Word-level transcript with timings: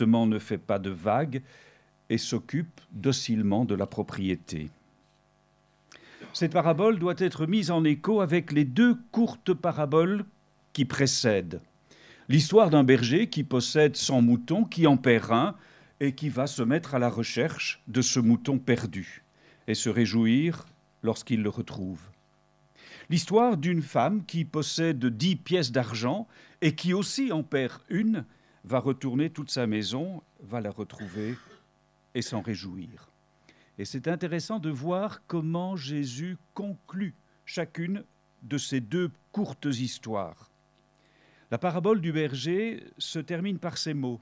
Ne 0.00 0.40
fait 0.40 0.58
pas 0.58 0.80
de 0.80 0.90
vagues 0.90 1.40
et 2.10 2.18
s'occupe 2.18 2.80
docilement 2.90 3.64
de 3.64 3.76
la 3.76 3.86
propriété. 3.86 4.68
Cette 6.32 6.52
parabole 6.52 6.98
doit 6.98 7.14
être 7.18 7.46
mise 7.46 7.70
en 7.70 7.84
écho 7.84 8.20
avec 8.20 8.50
les 8.50 8.64
deux 8.64 8.96
courtes 9.12 9.54
paraboles 9.54 10.24
qui 10.72 10.84
précèdent. 10.84 11.60
L'histoire 12.28 12.70
d'un 12.70 12.82
berger 12.82 13.28
qui 13.28 13.44
possède 13.44 13.94
100 13.94 14.22
moutons, 14.22 14.64
qui 14.64 14.88
en 14.88 14.96
perd 14.96 15.30
un 15.30 15.54
et 16.00 16.12
qui 16.12 16.28
va 16.28 16.48
se 16.48 16.64
mettre 16.64 16.96
à 16.96 16.98
la 16.98 17.08
recherche 17.08 17.80
de 17.86 18.02
ce 18.02 18.18
mouton 18.18 18.58
perdu 18.58 19.22
et 19.68 19.74
se 19.74 19.90
réjouir 19.90 20.66
lorsqu'il 21.04 21.40
le 21.40 21.50
retrouve. 21.50 22.00
L'histoire 23.10 23.56
d'une 23.56 23.82
femme 23.82 24.24
qui 24.26 24.44
possède 24.44 25.06
10 25.06 25.36
pièces 25.36 25.70
d'argent 25.70 26.26
et 26.62 26.74
qui 26.74 26.92
aussi 26.94 27.30
en 27.30 27.44
perd 27.44 27.80
une 27.88 28.24
va 28.64 28.78
retourner 28.78 29.30
toute 29.30 29.50
sa 29.50 29.66
maison, 29.66 30.22
va 30.40 30.60
la 30.60 30.70
retrouver 30.70 31.36
et 32.14 32.22
s'en 32.22 32.40
réjouir. 32.40 33.10
Et 33.78 33.84
c'est 33.84 34.08
intéressant 34.08 34.58
de 34.58 34.70
voir 34.70 35.26
comment 35.26 35.76
Jésus 35.76 36.38
conclut 36.54 37.14
chacune 37.44 38.04
de 38.42 38.58
ces 38.58 38.80
deux 38.80 39.10
courtes 39.32 39.66
histoires. 39.66 40.50
La 41.50 41.58
parabole 41.58 42.00
du 42.00 42.12
berger 42.12 42.84
se 42.98 43.18
termine 43.18 43.58
par 43.58 43.78
ces 43.78 43.94
mots. 43.94 44.20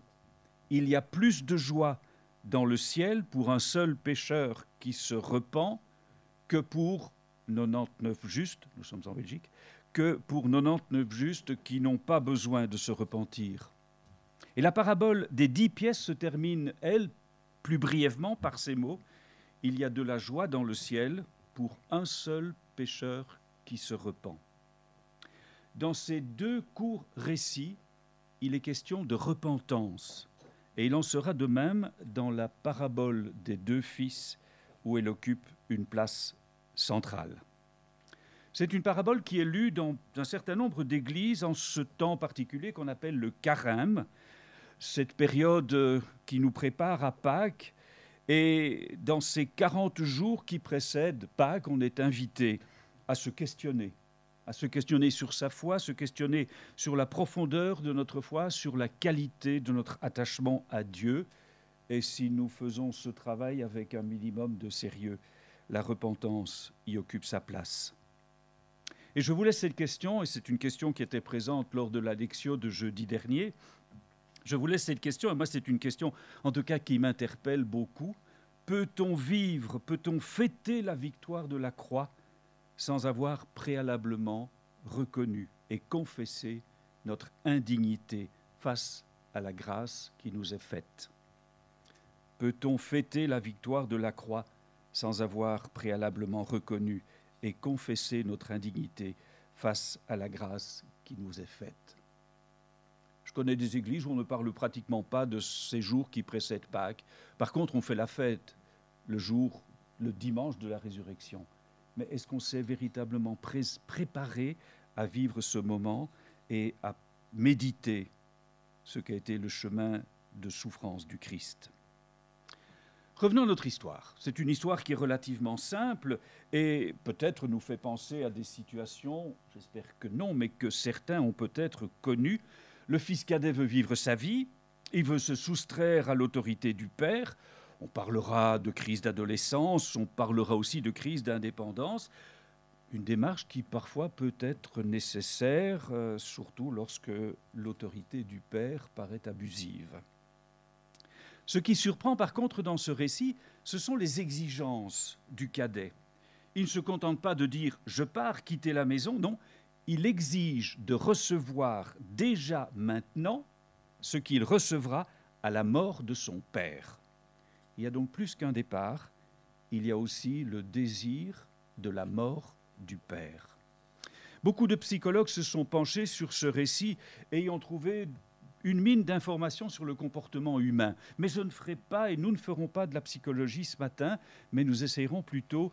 Il 0.70 0.88
y 0.88 0.96
a 0.96 1.02
plus 1.02 1.44
de 1.44 1.56
joie 1.56 2.00
dans 2.44 2.64
le 2.64 2.76
ciel 2.76 3.24
pour 3.24 3.50
un 3.50 3.58
seul 3.58 3.96
pécheur 3.96 4.66
qui 4.80 4.92
se 4.92 5.14
repent 5.14 5.80
que 6.48 6.56
pour 6.58 7.12
99 7.48 8.26
justes, 8.26 8.64
nous 8.76 8.84
sommes 8.84 9.02
en 9.06 9.12
Belgique, 9.12 9.48
que 9.92 10.18
pour 10.26 10.44
99 10.44 11.12
justes 11.12 11.62
qui 11.62 11.80
n'ont 11.80 11.98
pas 11.98 12.20
besoin 12.20 12.66
de 12.66 12.76
se 12.76 12.90
repentir. 12.90 13.71
Et 14.56 14.60
la 14.60 14.72
parabole 14.72 15.28
des 15.30 15.48
dix 15.48 15.68
pièces 15.68 15.98
se 15.98 16.12
termine, 16.12 16.74
elle, 16.80 17.10
plus 17.62 17.78
brièvement 17.78 18.36
par 18.36 18.58
ces 18.58 18.74
mots. 18.74 19.00
Il 19.62 19.78
y 19.78 19.84
a 19.84 19.90
de 19.90 20.02
la 20.02 20.18
joie 20.18 20.48
dans 20.48 20.64
le 20.64 20.74
ciel 20.74 21.24
pour 21.54 21.76
un 21.90 22.04
seul 22.04 22.54
pécheur 22.76 23.38
qui 23.64 23.78
se 23.78 23.94
repent. 23.94 24.36
Dans 25.74 25.94
ces 25.94 26.20
deux 26.20 26.62
courts 26.74 27.04
récits, 27.16 27.76
il 28.40 28.54
est 28.54 28.60
question 28.60 29.04
de 29.04 29.14
repentance. 29.14 30.28
Et 30.76 30.86
il 30.86 30.94
en 30.94 31.02
sera 31.02 31.32
de 31.32 31.46
même 31.46 31.90
dans 32.04 32.30
la 32.30 32.48
parabole 32.48 33.32
des 33.44 33.56
deux 33.56 33.80
fils, 33.80 34.38
où 34.84 34.98
elle 34.98 35.08
occupe 35.08 35.46
une 35.68 35.86
place 35.86 36.34
centrale. 36.74 37.40
C'est 38.52 38.72
une 38.72 38.82
parabole 38.82 39.22
qui 39.22 39.38
est 39.40 39.44
lue 39.44 39.70
dans 39.70 39.96
un 40.16 40.24
certain 40.24 40.56
nombre 40.56 40.84
d'églises 40.84 41.44
en 41.44 41.54
ce 41.54 41.80
temps 41.80 42.16
particulier 42.16 42.72
qu'on 42.72 42.88
appelle 42.88 43.16
le 43.16 43.30
carême, 43.30 44.04
cette 44.82 45.12
période 45.12 45.72
euh, 45.74 46.00
qui 46.26 46.40
nous 46.40 46.50
prépare 46.50 47.04
à 47.04 47.12
Pâques. 47.12 47.72
Et 48.26 48.96
dans 48.98 49.20
ces 49.20 49.46
40 49.46 50.02
jours 50.02 50.44
qui 50.44 50.58
précèdent 50.58 51.28
Pâques, 51.36 51.68
on 51.68 51.80
est 51.80 52.00
invité 52.00 52.58
à 53.06 53.14
se 53.14 53.30
questionner, 53.30 53.92
à 54.44 54.52
se 54.52 54.66
questionner 54.66 55.10
sur 55.10 55.34
sa 55.34 55.50
foi, 55.50 55.78
se 55.78 55.92
questionner 55.92 56.48
sur 56.74 56.96
la 56.96 57.06
profondeur 57.06 57.80
de 57.80 57.92
notre 57.92 58.20
foi, 58.20 58.50
sur 58.50 58.76
la 58.76 58.88
qualité 58.88 59.60
de 59.60 59.70
notre 59.70 59.98
attachement 60.02 60.66
à 60.68 60.82
Dieu. 60.82 61.26
Et 61.88 62.00
si 62.00 62.28
nous 62.28 62.48
faisons 62.48 62.90
ce 62.90 63.08
travail 63.08 63.62
avec 63.62 63.94
un 63.94 64.02
minimum 64.02 64.56
de 64.56 64.68
sérieux, 64.68 65.20
la 65.70 65.80
repentance 65.80 66.72
y 66.88 66.98
occupe 66.98 67.24
sa 67.24 67.40
place. 67.40 67.94
Et 69.14 69.20
je 69.20 69.32
vous 69.32 69.44
laisse 69.44 69.58
cette 69.58 69.76
question, 69.76 70.22
et 70.22 70.26
c'est 70.26 70.48
une 70.48 70.58
question 70.58 70.92
qui 70.92 71.04
était 71.04 71.20
présente 71.20 71.72
lors 71.72 71.90
de 71.90 72.00
la 72.00 72.14
lecture 72.14 72.58
de 72.58 72.68
jeudi 72.68 73.06
dernier. 73.06 73.52
Je 74.44 74.56
vous 74.56 74.66
laisse 74.66 74.84
cette 74.84 75.00
question, 75.00 75.30
et 75.30 75.34
moi 75.34 75.46
c'est 75.46 75.68
une 75.68 75.78
question 75.78 76.12
en 76.44 76.52
tout 76.52 76.62
cas 76.62 76.78
qui 76.78 76.98
m'interpelle 76.98 77.64
beaucoup. 77.64 78.14
Peut-on 78.66 79.14
vivre, 79.14 79.78
peut-on 79.78 80.20
fêter 80.20 80.82
la 80.82 80.94
victoire 80.94 81.48
de 81.48 81.56
la 81.56 81.70
croix 81.70 82.10
sans 82.76 83.06
avoir 83.06 83.46
préalablement 83.46 84.50
reconnu 84.86 85.48
et 85.70 85.78
confessé 85.78 86.62
notre 87.04 87.30
indignité 87.44 88.28
face 88.60 89.04
à 89.34 89.40
la 89.40 89.52
grâce 89.52 90.12
qui 90.18 90.30
nous 90.30 90.54
est 90.54 90.62
faite? 90.62 91.10
Peut-on 92.38 92.78
fêter 92.78 93.26
la 93.26 93.40
victoire 93.40 93.86
de 93.86 93.96
la 93.96 94.12
croix 94.12 94.44
sans 94.92 95.22
avoir 95.22 95.70
préalablement 95.70 96.42
reconnu 96.42 97.02
et 97.42 97.52
confessé 97.52 98.24
notre 98.24 98.50
indignité 98.50 99.14
face 99.54 99.98
à 100.08 100.16
la 100.16 100.28
grâce 100.28 100.84
qui 101.04 101.16
nous 101.18 101.40
est 101.40 101.46
faite? 101.46 102.01
Je 103.32 103.34
connais 103.34 103.56
des 103.56 103.78
églises 103.78 104.04
où 104.04 104.10
on 104.10 104.14
ne 104.14 104.22
parle 104.22 104.52
pratiquement 104.52 105.02
pas 105.02 105.24
de 105.24 105.40
ces 105.40 105.80
jours 105.80 106.10
qui 106.10 106.22
précèdent 106.22 106.66
Pâques. 106.66 107.02
Par 107.38 107.50
contre, 107.50 107.74
on 107.74 107.80
fait 107.80 107.94
la 107.94 108.06
fête 108.06 108.58
le 109.06 109.16
jour, 109.16 109.62
le 110.00 110.12
dimanche 110.12 110.58
de 110.58 110.68
la 110.68 110.76
résurrection. 110.76 111.46
Mais 111.96 112.06
est-ce 112.10 112.26
qu'on 112.26 112.40
s'est 112.40 112.60
véritablement 112.60 113.38
préparé 113.86 114.58
à 114.98 115.06
vivre 115.06 115.40
ce 115.40 115.56
moment 115.56 116.10
et 116.50 116.74
à 116.82 116.94
méditer 117.32 118.10
ce 118.84 118.98
qu'a 118.98 119.14
été 119.14 119.38
le 119.38 119.48
chemin 119.48 120.02
de 120.34 120.50
souffrance 120.50 121.06
du 121.06 121.16
Christ? 121.16 121.70
Revenons 123.16 123.44
à 123.44 123.46
notre 123.46 123.66
histoire. 123.66 124.14
C'est 124.18 124.40
une 124.40 124.50
histoire 124.50 124.84
qui 124.84 124.92
est 124.92 124.96
relativement 124.96 125.56
simple 125.56 126.18
et 126.52 126.94
peut-être 127.02 127.48
nous 127.48 127.60
fait 127.60 127.78
penser 127.78 128.24
à 128.24 128.30
des 128.30 128.44
situations, 128.44 129.34
j'espère 129.54 129.86
que 129.98 130.08
non, 130.08 130.34
mais 130.34 130.50
que 130.50 130.68
certains 130.68 131.22
ont 131.22 131.32
peut-être 131.32 131.88
connues 132.02 132.42
le 132.92 132.98
fils 132.98 133.24
cadet 133.24 133.52
veut 133.52 133.64
vivre 133.64 133.94
sa 133.94 134.14
vie, 134.14 134.48
il 134.92 135.04
veut 135.04 135.18
se 135.18 135.34
soustraire 135.34 136.10
à 136.10 136.14
l'autorité 136.14 136.74
du 136.74 136.88
père. 136.88 137.38
On 137.80 137.86
parlera 137.86 138.58
de 138.58 138.70
crise 138.70 139.00
d'adolescence, 139.00 139.96
on 139.96 140.04
parlera 140.04 140.54
aussi 140.56 140.82
de 140.82 140.90
crise 140.90 141.22
d'indépendance. 141.22 142.10
Une 142.92 143.02
démarche 143.02 143.48
qui 143.48 143.62
parfois 143.62 144.10
peut 144.10 144.34
être 144.40 144.82
nécessaire, 144.82 145.88
euh, 145.90 146.18
surtout 146.18 146.70
lorsque 146.70 147.10
l'autorité 147.54 148.24
du 148.24 148.40
père 148.40 148.90
paraît 148.90 149.26
abusive. 149.26 149.98
Ce 151.46 151.58
qui 151.58 151.74
surprend 151.74 152.14
par 152.14 152.34
contre 152.34 152.62
dans 152.62 152.76
ce 152.76 152.90
récit, 152.90 153.36
ce 153.64 153.78
sont 153.78 153.96
les 153.96 154.20
exigences 154.20 155.18
du 155.30 155.48
cadet. 155.48 155.94
Il 156.54 156.64
ne 156.64 156.68
se 156.68 156.78
contente 156.78 157.22
pas 157.22 157.34
de 157.34 157.46
dire 157.46 157.78
je 157.86 158.04
pars 158.04 158.44
quitter 158.44 158.74
la 158.74 158.84
maison, 158.84 159.18
non, 159.18 159.38
il 159.86 160.06
exige 160.06 160.78
de 160.78 160.94
recevoir 160.94 161.94
déjà 162.00 162.70
maintenant 162.74 163.44
ce 164.00 164.16
qu'il 164.18 164.44
recevra 164.44 165.06
à 165.42 165.50
la 165.50 165.64
mort 165.64 166.02
de 166.02 166.14
son 166.14 166.40
Père. 166.52 166.98
Il 167.76 167.84
y 167.84 167.86
a 167.86 167.90
donc 167.90 168.10
plus 168.10 168.34
qu'un 168.34 168.52
départ, 168.52 169.10
il 169.70 169.86
y 169.86 169.90
a 169.90 169.96
aussi 169.96 170.44
le 170.44 170.62
désir 170.62 171.46
de 171.78 171.90
la 171.90 172.04
mort 172.04 172.54
du 172.78 172.96
Père. 172.96 173.48
Beaucoup 174.42 174.66
de 174.66 174.74
psychologues 174.74 175.28
se 175.28 175.42
sont 175.42 175.64
penchés 175.64 176.06
sur 176.06 176.32
ce 176.32 176.46
récit 176.46 176.98
et 177.30 177.48
trouvé 177.60 178.08
une 178.64 178.80
mine 178.80 179.04
d'informations 179.04 179.68
sur 179.68 179.84
le 179.84 179.94
comportement 179.94 180.60
humain. 180.60 180.94
Mais 181.18 181.28
je 181.28 181.40
ne 181.40 181.50
ferai 181.50 181.76
pas 181.76 182.10
et 182.10 182.16
nous 182.16 182.30
ne 182.30 182.36
ferons 182.36 182.68
pas 182.68 182.86
de 182.86 182.94
la 182.94 183.00
psychologie 183.00 183.64
ce 183.64 183.76
matin, 183.78 184.18
mais 184.52 184.64
nous 184.64 184.84
essayerons 184.84 185.22
plutôt 185.22 185.72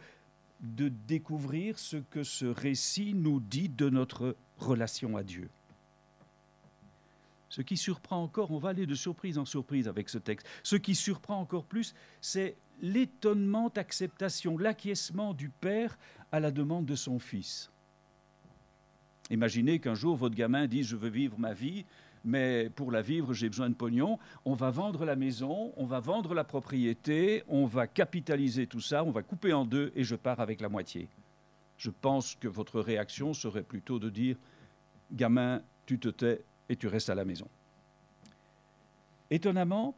de 0.62 0.90
découvrir 0.90 1.80
ce 1.80 1.98
que 1.98 2.24
ce 2.24 2.46
récit 2.46 3.14
nous 3.14 3.40
dit 3.40 3.70
de 3.70 3.90
notre 3.90 4.36
relation 4.58 5.16
à 5.18 5.24
Dieu. 5.24 5.50
Ce 7.50 7.62
qui 7.62 7.78
surprend 7.78 8.22
encore, 8.22 8.52
on 8.52 8.60
va 8.60 8.70
aller 8.70 8.86
de 8.86 8.96
surprise 8.96 9.38
en 9.38 9.46
surprise 9.46 9.88
avec 9.88 10.10
ce 10.10 10.18
texte, 10.18 10.48
ce 10.64 10.76
qui 10.76 10.96
surprend 10.96 11.40
encore 11.40 11.66
plus, 11.66 11.96
c'est 12.22 12.56
l'étonnement 12.82 13.70
acceptation, 13.76 14.58
l'acquiescement 14.58 15.34
du 15.34 15.50
Père 15.50 15.98
à 16.32 16.40
la 16.40 16.52
demande 16.52 16.86
de 16.86 16.96
son 16.96 17.20
Fils. 17.20 17.72
Imaginez 19.32 19.80
qu'un 19.80 19.96
jour 19.96 20.16
votre 20.16 20.36
gamin 20.36 20.68
dise 20.68 20.88
Je 20.88 20.96
veux 20.96 21.10
vivre 21.10 21.38
ma 21.40 21.54
vie, 21.54 21.86
mais 22.26 22.70
pour 22.76 22.92
la 22.92 23.02
vivre, 23.02 23.34
j'ai 23.34 23.50
besoin 23.50 23.70
de 23.70 23.76
pognon. 23.76 24.20
On 24.46 24.54
va 24.54 24.72
vendre 24.72 25.06
la 25.06 25.16
maison, 25.16 25.74
on 25.78 25.86
va 25.86 26.00
vendre 26.00 26.34
la 26.34 26.44
propriété, 26.44 27.44
on 27.48 27.66
va 27.66 27.88
capitaliser 27.88 28.68
tout 28.68 28.82
ça, 28.82 29.04
on 29.04 29.12
va 29.12 29.24
couper 29.24 29.54
en 29.54 29.66
deux 29.66 29.92
et 29.96 30.04
je 30.04 30.16
pars 30.16 30.40
avec 30.40 30.62
la 30.62 30.70
moitié. 30.70 31.08
Je 31.78 31.90
pense 31.90 32.36
que 32.36 32.48
votre 32.48 32.82
réaction 32.82 33.34
serait 33.34 33.64
plutôt 33.64 34.00
de 34.00 34.10
dire 34.10 34.36
Gamin, 35.12 35.62
tu 35.86 35.98
te 35.98 36.10
tais 36.10 36.44
et 36.68 36.76
tu 36.76 36.88
restes 36.88 37.10
à 37.10 37.16
la 37.16 37.26
maison. 37.26 37.48
Étonnamment, 39.32 39.96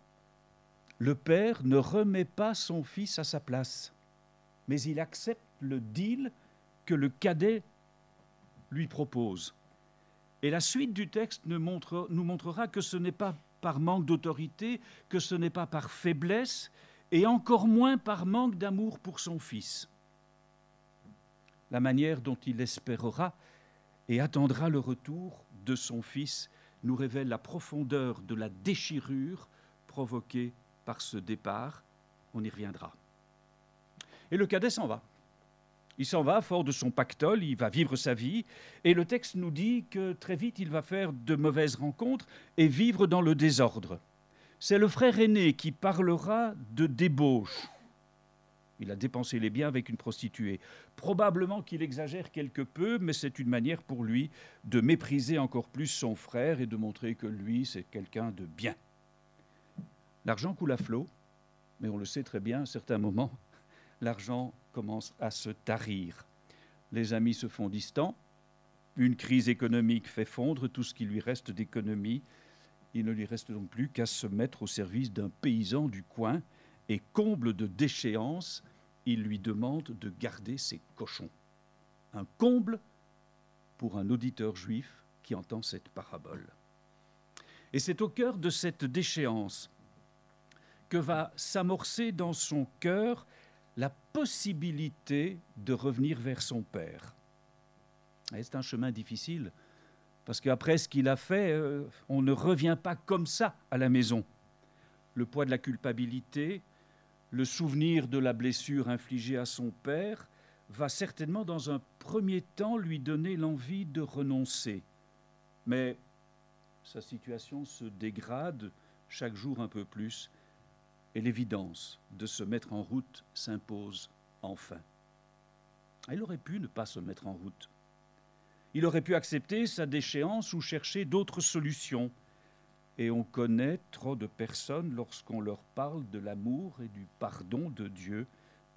le 1.00 1.16
père 1.16 1.64
ne 1.64 1.78
remet 1.78 2.26
pas 2.26 2.54
son 2.54 2.84
fils 2.84 3.18
à 3.18 3.24
sa 3.24 3.40
place, 3.40 3.94
mais 4.68 4.80
il 4.82 5.00
accepte 5.00 5.42
le 5.60 5.80
deal 5.80 6.32
que 6.86 6.94
le 6.94 7.10
cadet 7.10 7.64
lui 8.70 8.88
propose. 8.88 9.56
Et 10.42 10.50
la 10.50 10.60
suite 10.60 10.94
du 10.94 11.08
texte 11.08 11.44
nous, 11.46 11.60
montrera 11.60 12.68
que 12.68 12.82
ce 12.82 12.98
n'est 12.98 13.12
pas 13.12 13.36
par 13.62 13.80
manque 13.80 14.06
d'autorité, 14.06 14.82
que 15.08 15.20
ce 15.20 15.36
n'est 15.36 15.52
pas 15.52 15.68
par 15.68 15.92
faiblesse, 15.92 16.72
et 17.12 17.26
encore 17.26 17.68
moins 17.68 17.98
par 17.98 18.26
manque 18.26 18.58
d'amour 18.58 19.00
pour 19.00 19.20
son 19.20 19.38
Fils. 19.38 19.88
La 21.70 21.80
manière 21.80 22.22
dont 22.22 22.38
il 22.46 22.60
espérera 22.60 23.34
et 24.10 24.20
attendra 24.20 24.70
le 24.70 24.80
retour 24.80 25.44
de 25.66 25.76
son 25.76 26.02
Fils 26.02 26.50
nous 26.84 26.96
révèle 26.96 27.28
la 27.28 27.38
profondeur 27.38 28.22
de 28.22 28.34
la 28.34 28.50
déchirure 28.50 29.48
provoqué 29.88 30.54
par 30.86 31.02
ce 31.02 31.18
départ. 31.18 31.84
On 32.34 32.44
y 32.44 32.50
reviendra. 32.50 32.96
Et 34.32 34.38
le 34.38 34.48
cadet 34.48 34.70
s'en 34.70 34.88
va. 34.88 35.02
Il 36.02 36.06
s'en 36.06 36.24
va 36.24 36.42
fort 36.42 36.64
de 36.64 36.72
son 36.72 36.90
pactole, 36.90 37.44
il 37.44 37.56
va 37.56 37.70
vivre 37.70 37.96
sa 37.96 38.16
vie, 38.16 38.44
et 38.84 38.96
le 38.96 39.06
texte 39.06 39.36
nous 39.36 39.52
dit 39.52 39.86
que 39.92 40.14
très 40.14 40.36
vite 40.36 40.58
il 40.58 40.68
va 40.68 40.82
faire 40.82 41.14
de 41.14 41.36
mauvaises 41.36 41.76
rencontres 41.76 42.26
et 42.58 42.68
vivre 42.68 43.06
dans 43.06 43.22
le 43.22 43.36
désordre. 43.36 44.00
C'est 44.60 44.80
le 44.80 44.88
frère 44.88 45.20
aîné 45.20 45.54
qui 45.54 45.72
parlera 45.72 46.56
de 46.72 46.88
débauche. 46.88 47.68
Il 48.80 48.90
a 48.90 48.96
dépensé 48.96 49.38
les 49.38 49.52
biens 49.52 49.68
avec 49.68 49.90
une 49.90 49.96
prostituée. 49.96 50.60
Probablement 50.96 51.62
qu'il 51.62 51.84
exagère 51.84 52.32
quelque 52.32 52.64
peu, 52.64 52.98
mais 52.98 53.14
c'est 53.14 53.38
une 53.38 53.50
manière 53.50 53.84
pour 53.84 54.04
lui 54.04 54.32
de 54.64 54.82
mépriser 54.82 55.38
encore 55.38 55.68
plus 55.68 55.86
son 55.86 56.16
frère 56.16 56.62
et 56.62 56.66
de 56.66 56.78
montrer 56.78 57.14
que 57.14 57.28
lui, 57.28 57.64
c'est 57.64 57.84
quelqu'un 57.84 58.32
de 58.32 58.48
bien. 58.48 58.74
L'argent 60.26 60.56
coule 60.56 60.72
à 60.72 60.78
flot, 60.78 61.06
mais 61.80 61.90
on 61.90 61.98
le 61.98 62.06
sait 62.06 62.24
très 62.24 62.40
bien, 62.40 62.64
à 62.64 62.66
certains 62.66 62.98
moments, 62.98 63.32
l'argent 64.02 64.52
commence 64.72 65.14
à 65.20 65.32
se 65.32 65.50
tarir. 65.50 66.26
Les 66.92 67.14
amis 67.14 67.34
se 67.34 67.48
font 67.48 67.70
distants, 67.70 68.16
une 68.98 69.16
crise 69.16 69.48
économique 69.48 70.08
fait 70.08 70.26
fondre 70.26 70.68
tout 70.68 70.84
ce 70.84 70.94
qui 70.94 71.06
lui 71.06 71.20
reste 71.20 71.52
d'économie. 71.52 72.22
Il 72.94 73.06
ne 73.06 73.12
lui 73.12 73.26
reste 73.26 73.52
donc 73.52 73.70
plus 73.70 73.88
qu'à 73.88 74.06
se 74.06 74.28
mettre 74.28 74.64
au 74.64 74.68
service 74.68 75.12
d'un 75.12 75.30
paysan 75.42 75.88
du 75.88 76.04
coin 76.04 76.42
et 76.90 77.02
comble 77.14 77.54
de 77.54 77.68
déchéance, 77.68 78.64
il 79.06 79.24
lui 79.24 79.40
demande 79.40 79.96
de 80.00 80.12
garder 80.20 80.58
ses 80.58 80.82
cochons. 80.96 81.30
Un 82.14 82.26
comble 82.38 82.80
pour 83.78 83.98
un 83.98 84.10
auditeur 84.10 84.56
juif 84.56 85.04
qui 85.24 85.36
entend 85.36 85.62
cette 85.62 85.88
parabole. 85.90 86.46
Et 87.72 87.80
c'est 87.80 88.02
au 88.02 88.10
cœur 88.10 88.38
de 88.38 88.50
cette 88.50 88.84
déchéance 88.84 89.70
que 90.90 90.98
va 90.98 91.32
s'amorcer 91.38 92.12
dans 92.12 92.34
son 92.34 92.68
cœur 92.82 93.26
possibilité 94.14 95.38
de 95.58 95.74
revenir 95.74 96.20
vers 96.20 96.42
son 96.42 96.62
Père. 96.62 97.14
C'est 98.32 98.56
un 98.56 98.62
chemin 98.62 98.92
difficile, 98.92 99.52
parce 100.26 100.40
qu'après 100.40 100.78
ce 100.78 100.88
qu'il 100.88 101.10
a 101.10 101.16
fait, 101.16 101.52
euh, 101.52 101.84
on 102.08 102.22
ne 102.22 102.32
revient 102.32 102.78
pas 102.82 102.96
comme 102.96 103.26
ça 103.26 103.56
à 103.70 103.78
la 103.78 103.90
maison. 103.90 104.24
Le 105.16 105.26
poids 105.26 105.46
de 105.46 105.52
la 105.52 105.58
culpabilité, 105.58 106.62
le 107.32 107.44
souvenir 107.44 108.08
de 108.08 108.18
la 108.18 108.34
blessure 108.34 108.88
infligée 108.88 109.38
à 109.38 109.46
son 109.46 109.72
Père, 109.84 110.28
va 110.70 110.88
certainement 110.88 111.44
dans 111.44 111.70
un 111.70 111.82
premier 112.00 112.42
temps 112.42 112.78
lui 112.78 113.00
donner 113.00 113.36
l'envie 113.36 113.86
de 113.86 114.02
renoncer. 114.02 114.84
Mais 115.66 115.98
sa 116.84 117.02
situation 117.02 117.66
se 117.66 117.86
dégrade 117.86 118.72
chaque 119.10 119.36
jour 119.36 119.60
un 119.60 119.68
peu 119.68 119.84
plus 119.84 120.30
et 121.16 121.22
l'évidence 121.22 122.00
de 122.12 122.26
se 122.26 122.44
mettre 122.44 122.74
en 122.74 122.84
route 122.84 123.24
s'impose 123.34 124.10
enfin. 124.42 124.80
Il 126.12 126.22
aurait 126.22 126.38
pu 126.38 126.60
ne 126.60 126.68
pas 126.68 126.86
se 126.86 127.00
mettre 127.00 127.28
en 127.28 127.34
route. 127.34 127.70
Il 128.74 128.86
aurait 128.86 129.02
pu 129.02 129.16
accepter 129.16 129.68
sa 129.68 129.86
déchéance 129.86 130.54
ou 130.54 130.62
chercher 130.62 131.06
d'autres 131.06 131.42
solutions. 131.42 132.10
Et 132.98 133.12
on 133.12 133.24
connaît 133.24 133.80
trop 133.92 134.16
de 134.16 134.28
personnes, 134.28 134.94
lorsqu'on 134.96 135.42
leur 135.42 135.60
parle 135.76 136.10
de 136.10 136.20
l'amour 136.20 136.74
et 136.82 136.88
du 136.88 137.06
pardon 137.20 137.70
de 137.70 137.88
Dieu, 137.88 138.28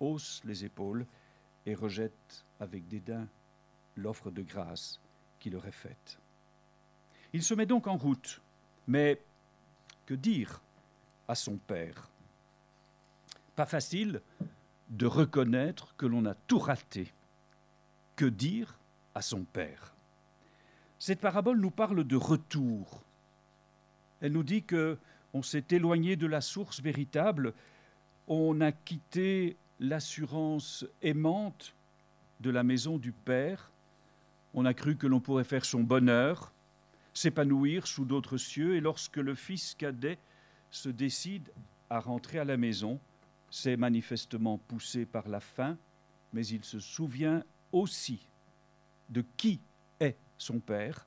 haussent 0.00 0.42
les 0.44 0.64
épaules 0.64 1.06
et 1.66 1.74
rejettent 1.74 2.44
avec 2.60 2.88
dédain 2.88 3.26
l'offre 3.96 4.30
de 4.30 4.42
grâce 4.42 5.00
qui 5.38 5.50
leur 5.50 5.66
est 5.66 5.72
faite. 5.72 6.18
Il 7.32 7.42
se 7.42 7.54
met 7.54 7.66
donc 7.66 7.86
en 7.86 7.96
route, 7.96 8.40
mais 8.86 9.20
que 10.06 10.14
dire 10.14 10.60
à 11.28 11.34
son 11.34 11.56
Père? 11.56 12.08
Pas 13.54 13.66
facile 13.66 14.20
de 14.90 15.06
reconnaître 15.06 15.94
que 15.96 16.06
l'on 16.06 16.26
a 16.26 16.34
tout 16.34 16.58
raté. 16.58 17.12
Que 18.16 18.26
dire 18.26 18.78
à 19.14 19.22
son 19.22 19.44
Père? 19.44 19.94
Cette 20.98 21.20
parabole 21.20 21.60
nous 21.60 21.70
parle 21.70 22.04
de 22.04 22.16
retour. 22.16 23.02
Elle 24.20 24.32
nous 24.32 24.42
dit 24.42 24.62
que 24.62 24.98
on 25.34 25.42
s'est 25.42 25.64
éloigné 25.70 26.14
de 26.14 26.26
la 26.26 26.40
source 26.40 26.80
véritable, 26.80 27.52
on 28.28 28.60
a 28.60 28.70
quitté 28.70 29.56
l'assurance 29.80 30.86
aimante 31.02 31.74
de 32.40 32.50
la 32.50 32.62
maison 32.62 32.98
du 32.98 33.10
Père, 33.10 33.70
on 34.54 34.64
a 34.64 34.74
cru 34.74 34.96
que 34.96 35.08
l'on 35.08 35.18
pourrait 35.18 35.44
faire 35.44 35.64
son 35.64 35.82
bonheur, 35.82 36.52
s'épanouir 37.12 37.88
sous 37.88 38.04
d'autres 38.04 38.36
cieux, 38.36 38.76
et 38.76 38.80
lorsque 38.80 39.16
le 39.16 39.34
fils 39.34 39.74
cadet 39.74 40.18
se 40.70 40.88
décide 40.88 41.50
à 41.90 41.98
rentrer 41.98 42.38
à 42.38 42.44
la 42.44 42.56
maison, 42.56 43.00
c'est 43.56 43.76
manifestement 43.76 44.58
poussé 44.58 45.06
par 45.06 45.28
la 45.28 45.38
faim, 45.38 45.78
mais 46.32 46.44
il 46.44 46.64
se 46.64 46.80
souvient 46.80 47.44
aussi 47.70 48.18
de 49.10 49.24
qui 49.36 49.60
est 50.00 50.16
son 50.36 50.58
Père. 50.58 51.06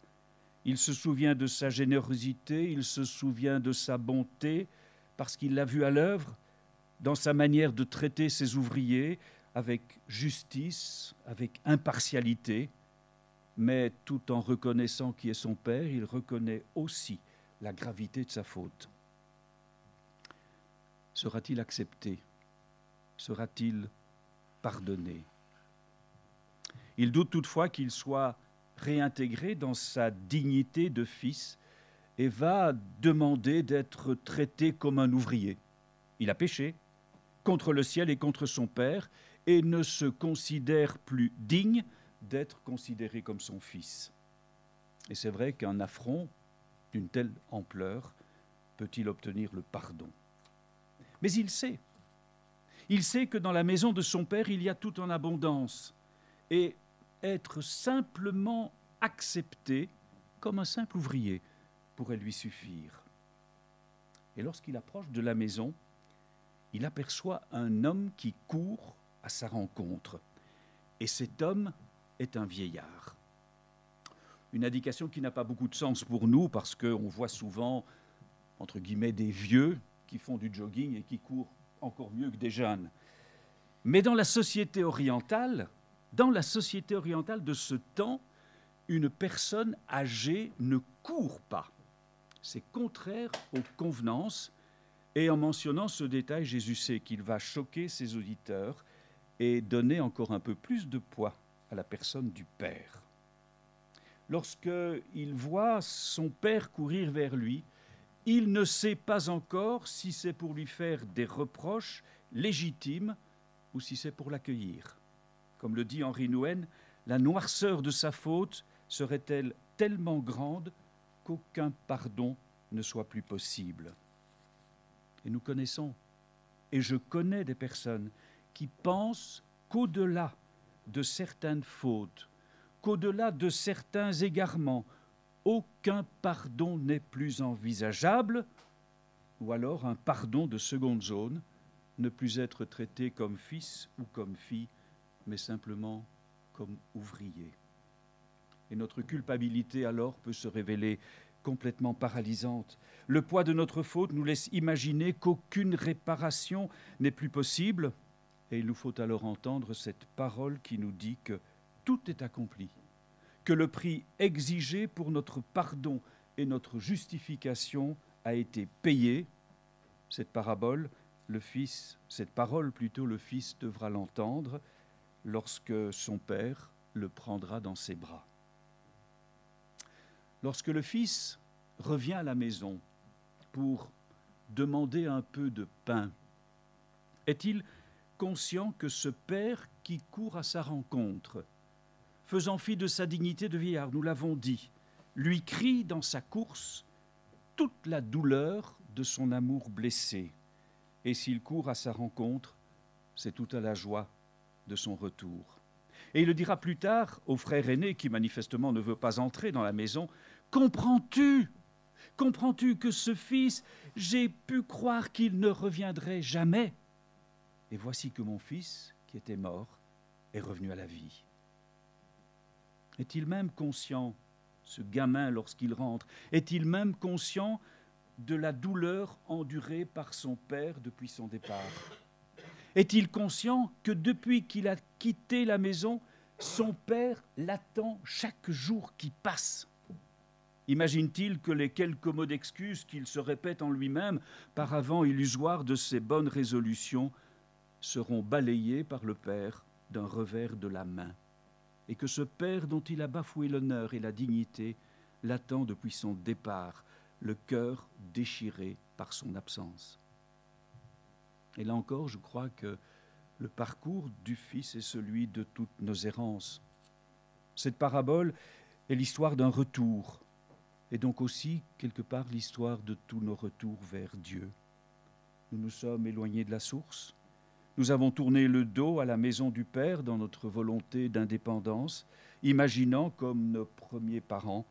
Il 0.63 0.77
se 0.77 0.93
souvient 0.93 1.35
de 1.35 1.45
sa 1.45 1.69
générosité, 1.69 2.71
il 2.71 2.85
se 2.85 3.03
souvient 3.03 3.59
de 3.59 3.73
sa 3.73 3.97
bonté, 3.97 4.69
parce 5.17 5.35
qu'il 5.35 5.55
l'a 5.55 5.65
vu 5.65 5.83
à 5.83 5.89
l'œuvre 5.89 6.37
dans 7.01 7.15
sa 7.15 7.33
manière 7.33 7.73
de 7.73 7.83
traiter 7.83 8.29
ses 8.29 8.55
ouvriers 8.55 9.19
avec 9.53 9.81
justice, 10.07 11.15
avec 11.25 11.59
impartialité, 11.65 12.69
mais 13.57 13.91
tout 14.05 14.31
en 14.31 14.39
reconnaissant 14.39 15.11
qui 15.11 15.29
est 15.29 15.33
son 15.33 15.53
Père, 15.53 15.85
il 15.85 16.05
reconnaît 16.05 16.63
aussi 16.75 17.19
la 17.59 17.73
gravité 17.73 18.23
de 18.23 18.31
sa 18.31 18.45
faute. 18.45 18.87
Sera-t-il 21.13 21.59
accepté? 21.59 22.19
Sera-t-il 23.17 23.89
pardonné 24.61 25.23
Il 26.97 27.11
doute 27.11 27.29
toutefois 27.29 27.69
qu'il 27.69 27.91
soit 27.91 28.37
réintégré 28.77 29.55
dans 29.55 29.73
sa 29.73 30.11
dignité 30.11 30.89
de 30.89 31.03
fils 31.03 31.57
et 32.17 32.27
va 32.27 32.73
demander 33.01 33.63
d'être 33.63 34.13
traité 34.13 34.73
comme 34.73 34.99
un 34.99 35.11
ouvrier. 35.11 35.57
Il 36.19 36.29
a 36.29 36.35
péché 36.35 36.75
contre 37.43 37.73
le 37.73 37.83
ciel 37.83 38.09
et 38.09 38.17
contre 38.17 38.45
son 38.45 38.67
Père 38.67 39.09
et 39.45 39.61
ne 39.61 39.83
se 39.83 40.05
considère 40.05 40.97
plus 40.97 41.31
digne 41.37 41.83
d'être 42.21 42.61
considéré 42.63 43.21
comme 43.21 43.39
son 43.39 43.59
fils. 43.59 44.11
Et 45.09 45.15
c'est 45.15 45.29
vrai 45.29 45.53
qu'un 45.53 45.79
affront 45.79 46.27
d'une 46.91 47.07
telle 47.07 47.31
ampleur 47.51 48.13
peut-il 48.75 49.07
obtenir 49.07 49.49
le 49.53 49.61
pardon 49.61 50.09
Mais 51.21 51.31
il 51.31 51.49
sait 51.49 51.79
il 52.89 53.03
sait 53.03 53.27
que 53.27 53.37
dans 53.37 53.51
la 53.51 53.63
maison 53.63 53.91
de 53.91 54.01
son 54.01 54.25
Père, 54.25 54.49
il 54.49 54.61
y 54.61 54.69
a 54.69 54.75
tout 54.75 54.99
en 54.99 55.09
abondance. 55.09 55.93
Et 56.49 56.75
être 57.21 57.61
simplement 57.61 58.71
accepté 59.01 59.89
comme 60.39 60.59
un 60.59 60.65
simple 60.65 60.97
ouvrier 60.97 61.41
pourrait 61.95 62.17
lui 62.17 62.31
suffire. 62.31 63.03
Et 64.37 64.43
lorsqu'il 64.43 64.77
approche 64.77 65.09
de 65.09 65.21
la 65.21 65.35
maison, 65.35 65.73
il 66.73 66.85
aperçoit 66.85 67.41
un 67.51 67.83
homme 67.83 68.11
qui 68.15 68.33
court 68.47 68.95
à 69.23 69.29
sa 69.29 69.47
rencontre. 69.47 70.19
Et 70.99 71.07
cet 71.07 71.41
homme 71.41 71.73
est 72.19 72.37
un 72.37 72.45
vieillard. 72.45 73.15
Une 74.53 74.63
indication 74.63 75.07
qui 75.07 75.21
n'a 75.21 75.31
pas 75.31 75.43
beaucoup 75.43 75.67
de 75.67 75.75
sens 75.75 76.03
pour 76.03 76.27
nous 76.27 76.47
parce 76.47 76.75
qu'on 76.75 77.07
voit 77.09 77.27
souvent, 77.27 77.83
entre 78.59 78.79
guillemets, 78.79 79.11
des 79.11 79.31
vieux 79.31 79.79
qui 80.07 80.17
font 80.19 80.37
du 80.37 80.53
jogging 80.53 80.95
et 80.95 81.01
qui 81.01 81.19
courent 81.19 81.51
encore 81.81 82.11
mieux 82.11 82.29
que 82.29 82.37
des 82.37 82.49
jeunes. 82.49 82.89
Mais 83.83 84.01
dans 84.01 84.13
la 84.13 84.23
société 84.23 84.83
orientale, 84.83 85.69
dans 86.13 86.29
la 86.29 86.41
société 86.41 86.95
orientale 86.95 87.43
de 87.43 87.53
ce 87.53 87.75
temps, 87.95 88.21
une 88.87 89.09
personne 89.09 89.75
âgée 89.89 90.51
ne 90.59 90.77
court 91.03 91.41
pas. 91.41 91.71
C'est 92.41 92.63
contraire 92.71 93.31
aux 93.53 93.63
convenances. 93.75 94.51
Et 95.15 95.29
en 95.29 95.37
mentionnant 95.37 95.87
ce 95.87 96.03
détail, 96.03 96.45
Jésus 96.45 96.75
sait 96.75 96.99
qu'il 96.99 97.21
va 97.21 97.39
choquer 97.39 97.89
ses 97.89 98.15
auditeurs 98.15 98.85
et 99.39 99.61
donner 99.61 99.99
encore 99.99 100.31
un 100.31 100.39
peu 100.39 100.55
plus 100.55 100.87
de 100.87 100.99
poids 100.99 101.35
à 101.71 101.75
la 101.75 101.83
personne 101.83 102.31
du 102.31 102.45
Père. 102.57 103.03
Lorsqu'il 104.29 105.33
voit 105.33 105.81
son 105.81 106.29
Père 106.29 106.71
courir 106.71 107.11
vers 107.11 107.35
lui, 107.35 107.63
il 108.27 108.51
ne 108.51 108.65
sait 108.65 108.97
pas 108.97 109.29
encore 109.29 109.87
si 109.87 110.11
c'est 110.11 110.33
pour 110.33 110.53
lui 110.53 110.67
faire 110.67 111.05
des 111.15 111.23
reproches 111.23 112.03
légitimes 112.33 113.15
ou 113.73 113.79
si 113.79 113.95
c'est 113.95 114.11
pour 114.11 114.29
l'accueillir. 114.29 114.97
Comme 115.57 115.77
le 115.77 115.85
dit 115.85 116.03
Henri 116.03 116.27
Nouwen, 116.27 116.67
la 117.07 117.19
noirceur 117.19 117.81
de 117.81 117.89
sa 117.89 118.11
faute 118.11 118.65
serait-elle 118.89 119.55
tellement 119.77 120.19
grande 120.19 120.73
qu'aucun 121.23 121.71
pardon 121.87 122.35
ne 122.73 122.81
soit 122.81 123.07
plus 123.07 123.21
possible 123.21 123.93
Et 125.23 125.29
nous 125.29 125.39
connaissons, 125.39 125.93
et 126.73 126.81
je 126.81 126.97
connais 126.97 127.45
des 127.45 127.55
personnes 127.55 128.09
qui 128.53 128.67
pensent 128.67 129.41
qu'au-delà 129.69 130.35
de 130.87 131.01
certaines 131.01 131.63
fautes, 131.63 132.27
qu'au-delà 132.81 133.31
de 133.31 133.47
certains 133.47 134.11
égarements, 134.11 134.83
aucun 135.47 136.05
pardon 136.21 136.77
n'est 136.77 136.99
plus 136.99 137.41
envisageable, 137.41 138.45
ou 139.39 139.53
alors 139.53 139.85
un 139.85 139.95
pardon 139.95 140.45
de 140.45 140.57
seconde 140.57 141.01
zone, 141.01 141.41
ne 141.99 142.09
plus 142.09 142.37
être 142.37 142.65
traité 142.65 143.11
comme 143.11 143.37
fils 143.37 143.89
ou 143.97 144.03
comme 144.11 144.35
fille, 144.35 144.67
mais 145.25 145.37
simplement 145.37 146.05
comme 146.51 146.75
ouvrier. 146.93 147.53
Et 148.71 148.75
notre 148.75 149.01
culpabilité 149.01 149.85
alors 149.85 150.15
peut 150.15 150.33
se 150.33 150.49
révéler 150.49 150.99
complètement 151.43 151.93
paralysante. 151.93 152.77
Le 153.07 153.21
poids 153.21 153.45
de 153.45 153.53
notre 153.53 153.83
faute 153.83 154.11
nous 154.11 154.25
laisse 154.25 154.49
imaginer 154.51 155.13
qu'aucune 155.13 155.75
réparation 155.75 156.67
n'est 156.99 157.09
plus 157.09 157.29
possible, 157.29 157.93
et 158.51 158.59
il 158.59 158.65
nous 158.65 158.75
faut 158.75 158.99
alors 158.99 159.23
entendre 159.23 159.73
cette 159.73 160.03
parole 160.17 160.59
qui 160.59 160.77
nous 160.77 160.91
dit 160.91 161.15
que 161.23 161.39
tout 161.85 162.01
est 162.07 162.21
accompli, 162.21 162.67
que 163.47 163.53
le 163.53 163.69
prix 163.69 164.03
exigé 164.19 164.87
pour 164.87 165.09
notre 165.09 165.39
pardon 165.39 166.01
et 166.35 166.45
notre 166.45 166.79
justification 166.79 167.95
a 168.25 168.33
été 168.33 168.67
payé. 168.81 169.25
Cette 170.09 170.27
parabole, 170.33 170.89
le 171.27 171.39
Fils, 171.39 171.97
cette 172.09 172.31
parole 172.31 172.73
plutôt, 172.73 173.05
le 173.05 173.17
Fils 173.17 173.57
devra 173.61 173.89
l'entendre 173.89 174.59
lorsque 175.23 175.93
son 175.93 176.17
Père 176.17 176.73
le 176.93 177.07
prendra 177.07 177.61
dans 177.61 177.75
ses 177.75 177.95
bras. 177.95 178.27
Lorsque 180.43 180.67
le 180.67 180.81
fils 180.81 181.39
revient 181.79 182.15
à 182.15 182.23
la 182.23 182.35
maison 182.35 182.81
pour 183.53 183.89
demander 184.49 185.05
un 185.05 185.21
peu 185.21 185.49
de 185.51 185.65
pain, 185.85 186.11
est-il 187.27 187.63
conscient 188.17 188.73
que 188.73 188.89
ce 188.89 189.07
père 189.07 189.69
qui 189.83 190.01
court 190.11 190.35
à 190.35 190.43
sa 190.43 190.61
rencontre, 190.61 191.45
faisant 192.27 192.57
fi 192.57 192.75
de 192.75 192.87
sa 192.87 193.05
dignité 193.05 193.47
de 193.49 193.57
vieillard, 193.57 193.89
nous 193.91 194.01
l'avons 194.01 194.35
dit, 194.35 194.69
lui 195.15 195.41
crie 195.41 195.85
dans 195.85 196.01
sa 196.01 196.21
course 196.21 196.85
toute 197.55 197.87
la 197.87 198.01
douleur 198.01 198.77
de 198.95 199.01
son 199.01 199.31
amour 199.31 199.69
blessé. 199.69 200.33
Et 201.05 201.13
s'il 201.13 201.41
court 201.41 201.69
à 201.69 201.73
sa 201.73 201.93
rencontre, 201.93 202.57
c'est 203.15 203.31
toute 203.31 203.53
la 203.53 203.73
joie 203.73 204.09
de 204.67 204.75
son 204.75 204.95
retour. 204.95 205.61
Et 206.13 206.21
il 206.21 206.27
le 206.27 206.33
dira 206.33 206.57
plus 206.57 206.75
tard 206.75 207.21
au 207.27 207.37
frère 207.37 207.69
aîné 207.69 207.95
qui 207.95 208.09
manifestement 208.09 208.73
ne 208.73 208.81
veut 208.81 208.95
pas 208.95 209.19
entrer 209.19 209.51
dans 209.51 209.63
la 209.63 209.73
maison, 209.73 210.07
Comprends-tu? 210.51 211.49
Comprends-tu 212.15 212.77
que 212.77 212.91
ce 212.91 213.13
fils, 213.15 213.63
j'ai 213.95 214.29
pu 214.29 214.63
croire 214.63 215.11
qu'il 215.11 215.39
ne 215.39 215.49
reviendrait 215.49 216.21
jamais? 216.21 216.73
Et 217.71 217.77
voici 217.77 218.11
que 218.11 218.21
mon 218.21 218.39
fils, 218.39 218.93
qui 219.07 219.17
était 219.17 219.35
mort, 219.35 219.77
est 220.33 220.39
revenu 220.39 220.71
à 220.71 220.75
la 220.75 220.85
vie. 220.85 221.25
Est-il 222.99 223.25
même 223.25 223.51
conscient, 223.51 224.15
ce 224.63 224.81
gamin, 224.81 225.29
lorsqu'il 225.29 225.73
rentre, 225.73 226.07
est-il 226.31 226.65
même 226.65 226.95
conscient 226.95 227.59
de 228.17 228.35
la 228.35 228.51
douleur 228.51 229.17
endurée 229.27 229.85
par 229.85 230.13
son 230.13 230.35
père 230.35 230.79
depuis 230.79 231.07
son 231.07 231.27
départ? 231.27 231.61
Est-il 232.75 233.09
conscient 233.09 233.71
que 233.83 233.91
depuis 233.91 234.43
qu'il 234.43 234.67
a 234.67 234.75
quitté 234.99 235.45
la 235.45 235.57
maison, 235.57 236.01
son 236.39 236.73
père 236.73 237.23
l'attend 237.37 237.99
chaque 238.03 238.49
jour 238.49 238.93
qui 238.97 239.11
passe? 239.23 239.67
Imagine-t-il 240.67 241.39
que 241.39 241.51
les 241.51 241.69
quelques 241.69 242.07
mots 242.07 242.25
d'excuse 242.25 242.83
qu'il 242.83 243.07
se 243.07 243.19
répète 243.19 243.61
en 243.61 243.71
lui-même, 243.71 244.19
par 244.53 244.73
avant 244.73 245.05
illusoire 245.05 245.63
de 245.63 245.75
ses 245.75 245.99
bonnes 245.99 246.27
résolutions, 246.27 247.11
seront 247.79 248.21
balayés 248.21 248.83
par 248.83 249.05
le 249.05 249.13
Père 249.13 249.65
d'un 249.91 250.05
revers 250.05 250.57
de 250.57 250.67
la 250.67 250.83
main, 250.83 251.13
et 251.89 251.95
que 251.95 252.07
ce 252.07 252.21
Père 252.21 252.67
dont 252.67 252.81
il 252.81 253.01
a 253.01 253.07
bafoué 253.07 253.47
l'honneur 253.47 253.93
et 253.93 253.99
la 253.99 254.11
dignité 254.11 254.75
l'attend 255.23 255.65
depuis 255.65 255.91
son 255.91 256.13
départ, 256.13 256.83
le 257.21 257.35
cœur 257.35 257.87
déchiré 258.13 258.77
par 258.97 259.13
son 259.13 259.35
absence. 259.35 259.99
Et 261.57 261.63
là 261.63 261.73
encore, 261.73 262.07
je 262.07 262.17
crois 262.17 262.49
que 262.49 262.77
le 263.39 263.47
parcours 263.47 264.09
du 264.23 264.35
Fils 264.35 264.75
est 264.75 264.81
celui 264.81 265.27
de 265.27 265.43
toutes 265.43 265.79
nos 265.79 265.93
errances. 265.93 266.61
Cette 267.55 267.77
parabole 267.77 268.33
est 268.89 268.95
l'histoire 268.95 269.35
d'un 269.35 269.49
retour, 269.49 270.19
et 270.91 270.97
donc 270.97 271.21
aussi, 271.21 271.61
quelque 271.77 272.01
part, 272.01 272.25
l'histoire 272.31 272.79
de 272.79 272.95
tous 273.07 273.19
nos 273.19 273.35
retours 273.35 273.79
vers 273.91 274.15
Dieu. 274.15 274.49
Nous 275.51 275.57
nous 275.57 275.69
sommes 275.69 276.07
éloignés 276.07 276.43
de 276.43 276.51
la 276.51 276.59
source, 276.59 277.15
nous 277.77 277.91
avons 277.91 278.11
tourné 278.11 278.47
le 278.47 278.65
dos 278.65 278.99
à 278.99 279.05
la 279.05 279.17
maison 279.17 279.49
du 279.49 279.63
Père 279.63 280.03
dans 280.03 280.17
notre 280.17 280.49
volonté 280.49 281.09
d'indépendance, 281.09 282.07
imaginant, 282.43 283.09
comme 283.11 283.51
nos 283.51 283.65
premiers 283.65 284.21
parents, 284.21 284.65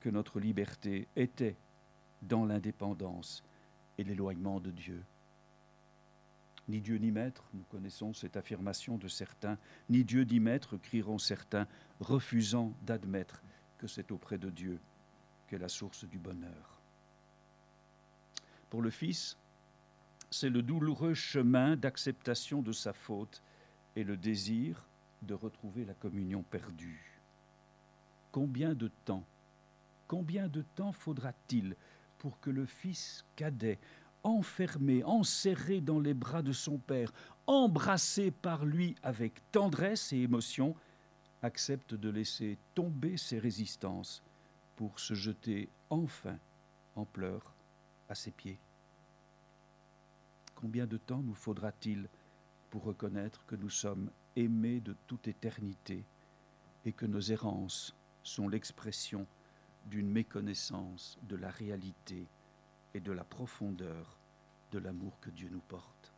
que 0.00 0.10
notre 0.10 0.40
liberté 0.40 1.06
était 1.16 1.56
dans 2.22 2.44
l'indépendance 2.44 3.42
et 3.98 4.04
l'éloignement 4.04 4.60
de 4.60 4.70
Dieu 4.70 5.02
ni 6.68 6.80
Dieu 6.80 6.96
ni 6.96 7.10
maître, 7.10 7.44
nous 7.54 7.64
connaissons 7.70 8.12
cette 8.12 8.36
affirmation 8.36 8.96
de 8.96 9.08
certains, 9.08 9.58
ni 9.88 10.04
Dieu 10.04 10.22
ni 10.24 10.40
maître, 10.40 10.76
crieront 10.76 11.18
certains, 11.18 11.66
refusant 12.00 12.72
d'admettre 12.82 13.42
que 13.78 13.86
c'est 13.86 14.10
auprès 14.10 14.38
de 14.38 14.50
Dieu 14.50 14.78
qu'est 15.48 15.58
la 15.58 15.68
source 15.68 16.04
du 16.04 16.18
bonheur. 16.18 16.80
Pour 18.68 18.82
le 18.82 18.90
Fils, 18.90 19.36
c'est 20.30 20.50
le 20.50 20.62
douloureux 20.62 21.14
chemin 21.14 21.76
d'acceptation 21.76 22.62
de 22.62 22.72
sa 22.72 22.92
faute 22.92 23.42
et 23.94 24.04
le 24.04 24.16
désir 24.16 24.84
de 25.22 25.34
retrouver 25.34 25.84
la 25.84 25.94
communion 25.94 26.42
perdue. 26.42 27.20
Combien 28.32 28.74
de 28.74 28.90
temps, 29.04 29.24
combien 30.06 30.48
de 30.48 30.62
temps 30.74 30.92
faudra-t-il 30.92 31.74
pour 32.18 32.38
que 32.40 32.50
le 32.50 32.66
Fils 32.66 33.24
cadet 33.34 33.78
enfermé, 34.22 35.04
enserré 35.04 35.80
dans 35.80 36.00
les 36.00 36.14
bras 36.14 36.42
de 36.42 36.52
son 36.52 36.78
Père, 36.78 37.12
embrassé 37.46 38.32
par 38.32 38.64
lui 38.64 38.96
avec 39.02 39.40
tendresse 39.52 40.12
et 40.12 40.18
émotion, 40.18 40.74
accepte 41.42 41.94
de 41.94 42.10
laisser 42.10 42.58
tomber 42.74 43.16
ses 43.16 43.38
résistances 43.38 44.22
pour 44.74 44.98
se 44.98 45.14
jeter 45.14 45.68
enfin 45.90 46.36
en 46.96 47.04
pleurs 47.04 47.54
à 48.08 48.14
ses 48.16 48.32
pieds? 48.32 48.58
Combien 50.56 50.86
de 50.86 50.96
temps 50.96 51.22
nous 51.22 51.34
faudra-t-il 51.34 52.08
pour 52.70 52.84
reconnaître 52.84 53.44
que 53.46 53.56
nous 53.56 53.70
sommes 53.70 54.10
aimés 54.36 54.80
de 54.80 54.96
toute 55.06 55.28
éternité 55.28 56.04
et 56.84 56.92
que 56.92 57.04
nos 57.04 57.20
errances 57.20 57.94
sont 58.22 58.48
l'expression 58.48 59.26
d'une 59.84 60.10
méconnaissance 60.10 61.18
de 61.22 61.36
la 61.36 61.50
réalité 61.50 62.26
et 62.94 63.00
de 63.00 63.12
la 63.12 63.22
profondeur 63.22 64.18
de 64.72 64.78
l'amour 64.78 65.20
que 65.20 65.30
Dieu 65.30 65.50
nous 65.50 65.60
porte? 65.60 66.12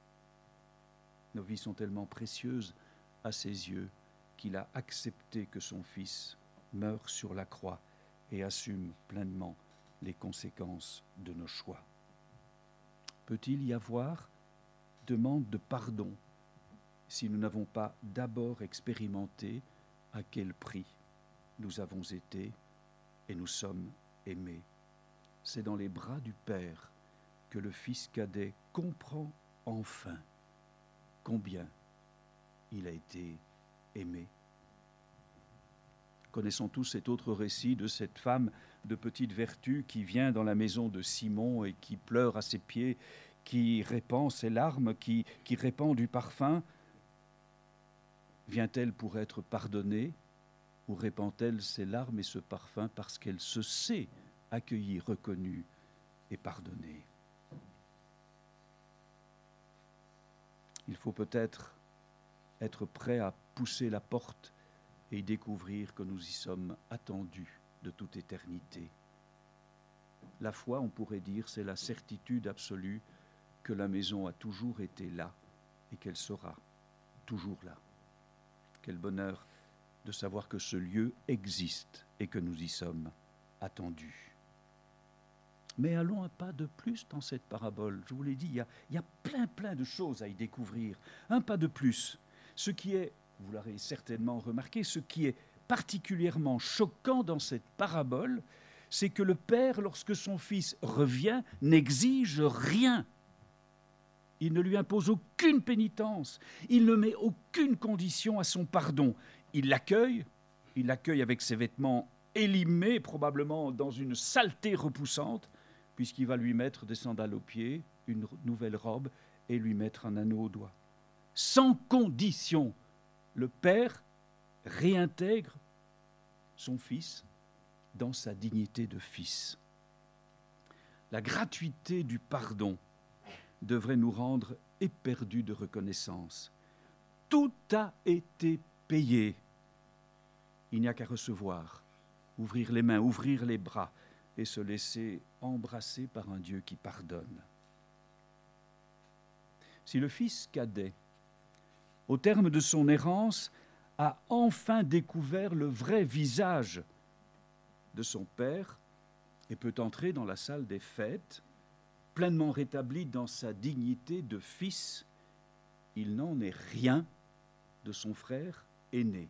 Nos 1.35 1.43
vies 1.43 1.59
sont 1.59 1.75
tellement 1.75 2.07
précieuses 2.07 2.75
à 3.25 3.33
ses 3.33 3.49
yeux 3.49 3.91
qu'il 4.37 4.57
a 4.57 4.69
accepté 4.73 5.47
que 5.47 5.61
son 5.61 5.83
Fils 5.83 6.39
meure 6.73 7.09
sur 7.09 7.35
la 7.35 7.45
croix 7.45 7.81
et 8.31 8.45
assume 8.45 8.93
pleinement 9.09 9.57
les 10.01 10.15
conséquences 10.15 11.03
de 11.19 11.33
nos 11.33 11.49
choix. 11.49 11.85
Peut-il 13.29 13.63
y 13.63 13.75
avoir 13.75 14.27
demande 15.07 15.45
de 15.51 15.59
pardon 15.59 16.11
si 17.09 17.29
nous 17.29 17.37
n'avons 17.37 17.67
pas 17.67 17.95
d'abord 18.03 18.63
expérimenté 18.63 19.61
à 20.15 20.23
quel 20.23 20.55
prix 20.55 20.87
nous 21.59 21.79
avons 21.79 22.01
été 22.01 22.51
et 23.29 23.35
nous 23.35 23.47
sommes 23.47 23.91
aimés 24.25 24.63
c'est 25.43 25.63
dans 25.63 25.77
les 25.77 25.89
bras 25.89 26.21
du 26.21 26.33
Père 26.33 26.91
que 27.51 27.59
le 27.59 27.71
Fils 27.71 28.09
cadet 28.13 28.55
comprend 28.73 29.31
enfin 29.67 30.19
combien 31.23 31.67
il 32.73 32.87
a 32.87 32.91
été 32.91 33.37
aimé. 33.95 34.27
Connaissons 36.31 36.69
tous 36.69 36.85
cet 36.85 37.09
autre 37.09 37.33
récit 37.33 37.77
de 37.77 37.87
cette 37.87 38.19
femme 38.19 38.51
de 38.85 38.95
petite 38.95 39.33
vertu 39.33 39.85
qui 39.87 40.05
vient 40.05 40.33
dans 40.33 40.45
la 40.45 40.55
maison 40.55 40.89
de 40.89 41.03
Simon 41.03 41.65
et 41.65 41.75
qui 41.81 41.97
pleure 41.97 42.37
à 42.37 42.43
ses 42.43 42.59
pieds, 42.59 42.97
qui 43.45 43.83
répand 43.83 44.31
ses 44.31 44.51
larmes, 44.51 44.95
qui, 44.95 45.25
répand 45.51 45.97
du 45.97 46.09
parfum. 46.09 46.63
Vient-elle 48.49 48.93
pour 48.93 49.19
être 49.19 49.43
pardonnée 49.43 50.13
ou 50.89 50.95
répand-elle 50.95 51.61
ses 51.61 51.85
larmes 51.85 52.19
et 52.19 52.23
ce 52.23 52.39
parfum 52.39 52.89
parce 52.95 53.19
qu'elle 53.19 53.41
se 53.41 53.63
sait 53.63 54.09
accueilli, 54.51 55.01
reconnu 55.01 55.65
et 56.31 56.37
pardonné. 56.37 57.05
Il 60.89 60.97
faut 60.97 61.13
peut-être 61.13 61.75
être 62.63 62.87
prêt 62.87 63.19
à 63.19 63.35
pousser 63.55 63.91
la 63.91 64.01
porte 64.01 64.55
et 65.13 65.23
découvrir 65.23 65.95
que 65.95 66.03
nous 66.03 66.21
y 66.21 66.33
sommes 66.33 66.77
attendus 66.91 67.58
de 67.83 67.91
toute 67.91 68.17
éternité. 68.17 68.89
La 70.41 70.53
foi, 70.53 70.81
on 70.81 70.89
pourrait 70.89 71.21
dire, 71.21 71.49
c'est 71.49 71.65
la 71.65 71.77
certitude 71.77 72.47
absolue 72.47 73.01
que 73.63 73.73
la 73.73 73.89
maison 73.89 74.27
a 74.27 74.33
toujours 74.33 74.81
été 74.81 75.11
là 75.11 75.33
et 75.93 75.97
qu'elle 75.97 76.17
sera 76.17 76.55
toujours 77.27 77.59
là. 77.65 77.77
Quel 78.83 78.97
bonheur 78.97 79.45
de 80.05 80.13
savoir 80.13 80.49
que 80.49 80.59
ce 80.59 80.77
lieu 80.77 81.13
existe 81.27 82.07
et 82.19 82.27
que 82.29 82.39
nous 82.39 82.63
y 82.63 82.69
sommes 82.69 83.11
attendus. 83.61 84.33
Mais 85.77 85.95
allons 85.95 86.25
un 86.25 86.29
pas 86.29 86.53
de 86.53 86.67
plus 86.67 87.07
dans 87.09 87.21
cette 87.21 87.43
parabole. 87.43 88.03
Je 88.09 88.15
vous 88.15 88.23
l'ai 88.23 88.35
dit, 88.35 88.47
il 88.47 88.65
y, 88.91 88.99
a, 88.99 89.05
plein, 89.23 89.47
plein 89.47 89.77
de 89.77 89.85
choses 89.85 90.23
à 90.23 90.29
y 90.29 90.35
découvrir. 90.35 90.99
Un 91.31 91.41
pas 91.41 91.57
de 91.57 91.67
plus. 91.67 92.19
Ce 92.57 92.71
qui 92.71 92.97
est, 92.97 93.13
vous 93.41 93.53
l'aurez 93.53 93.79
certainement 93.79 94.41
remarqué, 94.41 94.83
ce 94.83 94.99
qui 94.99 95.27
est 95.27 95.37
particulièrement 95.69 96.59
choquant 96.59 97.23
dans 97.23 97.39
cette 97.39 97.69
parabole, 97.77 98.43
c'est 98.91 99.11
que 99.11 99.23
le 99.23 99.35
Père, 99.35 99.81
lorsque 99.81 100.17
son 100.17 100.39
Fils 100.39 100.77
revient, 100.83 101.43
n'exige 101.61 102.41
rien. 102.41 103.05
Il 104.41 104.53
ne 104.55 104.61
lui 104.61 104.77
impose 104.77 105.11
aucune 105.11 105.61
pénitence, 105.61 106.41
il 106.69 106.87
ne 106.87 106.95
met 106.95 107.15
aucune 107.17 107.77
condition 107.77 108.39
à 108.39 108.45
son 108.45 108.65
pardon. 108.65 109.15
Il 109.53 109.69
l'accueille, 109.69 110.25
il 110.77 110.87
l'accueille 110.87 111.23
avec 111.23 111.43
ses 111.43 111.57
vêtements 111.57 112.09
élimés, 112.35 113.01
probablement 113.01 113.73
dans 113.73 113.91
une 113.91 114.15
saleté 114.15 114.75
repoussante, 114.75 115.51
puisqu'il 115.97 116.27
va 116.27 116.37
lui 116.37 116.55
mettre 116.55 116.87
des 116.87 116.95
sandales 116.95 117.35
aux 117.35 117.41
pieds, 117.41 117.83
une 118.07 118.27
nouvelle 118.45 118.77
robe 118.77 119.09
et 119.49 119.59
lui 119.59 119.75
mettre 119.75 120.07
un 120.07 120.17
anneau 120.17 120.45
au 120.45 120.49
doigt. 120.49 120.73
Sans 121.35 121.75
condition, 121.89 122.73
le 123.35 123.49
Père 123.49 124.03
réintègre 124.69 125.57
son 126.57 126.79
Fils 126.79 127.25
dans 127.95 128.13
sa 128.13 128.35
dignité 128.35 128.87
de 128.87 128.99
Fils. 128.99 129.59
La 131.11 131.21
gratuité 131.21 132.05
du 132.05 132.19
pardon 132.19 132.77
devrait 133.63 133.97
nous 133.97 134.11
rendre 134.11 134.57
éperdus 134.81 135.43
de 135.43 135.53
reconnaissance. 135.53 136.53
Tout 137.29 137.53
a 137.73 137.93
été 138.07 138.61
payé. 138.87 139.35
Il 140.71 140.81
n'y 140.81 140.89
a 140.89 140.95
qu'à 140.95 141.07
recevoir, 141.07 141.83
ouvrir 142.39 142.73
les 142.73 142.83
mains, 142.83 142.99
ouvrir 142.99 143.45
les 143.45 143.59
bras 143.59 143.91
et 144.37 144.45
se 144.45 144.61
laisser 144.61 145.21
embrasser 145.41 146.07
par 146.07 146.31
un 146.31 146.39
Dieu 146.39 146.61
qui 146.65 146.77
pardonne. 146.77 147.43
Si 149.85 149.99
le 149.99 150.09
fils 150.09 150.49
cadet, 150.53 150.93
au 152.07 152.17
terme 152.17 152.51
de 152.51 152.61
son 152.61 152.89
errance, 152.89 153.51
a 153.99 154.21
enfin 154.29 154.85
découvert 154.85 155.55
le 155.55 155.67
vrai 155.67 156.05
visage 156.05 156.83
de 157.95 158.03
son 158.03 158.25
père 158.37 158.79
et 159.51 159.57
peut 159.57 159.75
entrer 159.79 160.13
dans 160.13 160.25
la 160.25 160.37
salle 160.37 160.67
des 160.67 160.79
fêtes, 160.79 161.43
pleinement 162.15 162.53
rétabli 162.53 163.07
dans 163.07 163.27
sa 163.27 163.53
dignité 163.53 164.23
de 164.23 164.39
fils, 164.39 165.05
il 165.97 166.15
n'en 166.15 166.41
est 166.41 166.55
rien 166.73 167.05
de 167.85 167.93
son 167.93 168.15
frère 168.15 168.65
aîné. 168.93 169.29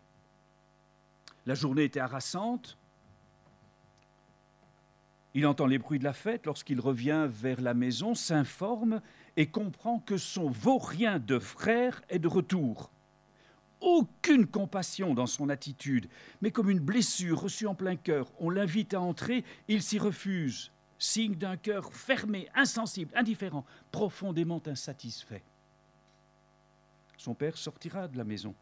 La 1.47 1.55
journée 1.55 1.85
était 1.85 2.01
harassante. 2.01 2.77
Il 5.33 5.47
entend 5.47 5.67
les 5.67 5.79
bruits 5.79 5.99
de 5.99 6.05
la 6.05 6.13
fête 6.13 6.45
lorsqu'il 6.45 6.81
revient 6.81 7.27
vers 7.31 7.61
la 7.61 7.73
maison, 7.73 8.15
s'informe 8.15 9.01
et 9.37 9.47
comprend 9.47 10.01
que 10.01 10.19
son 10.19 10.51
vaurien 10.51 11.19
de 11.19 11.39
frère 11.39 12.03
est 12.11 12.19
de 12.19 12.29
retour 12.29 12.91
aucune 13.81 14.47
compassion 14.47 15.15
dans 15.15 15.27
son 15.27 15.49
attitude, 15.49 16.09
mais 16.41 16.51
comme 16.51 16.71
une 16.71 16.81
blessure 16.81 17.41
reçue 17.41 17.67
en 17.67 17.75
plein 17.75 17.97
cœur. 17.97 18.33
On 18.39 18.51
l'invite 18.51 18.95
à 18.95 19.01
entrer, 19.01 19.45
il 19.69 19.83
s'y 19.83 19.99
refuse, 19.99 20.73
signe 20.99 21.37
d'un 21.37 21.57
cœur 21.57 21.93
fermé, 21.93 22.49
insensible, 22.55 23.13
indifférent, 23.15 23.65
profondément 23.91 24.63
insatisfait. 24.67 25.43
Son 27.17 27.35
père 27.35 27.57
sortira 27.57 28.09
de 28.09 28.17
la 28.17 28.25
maison 28.25 28.55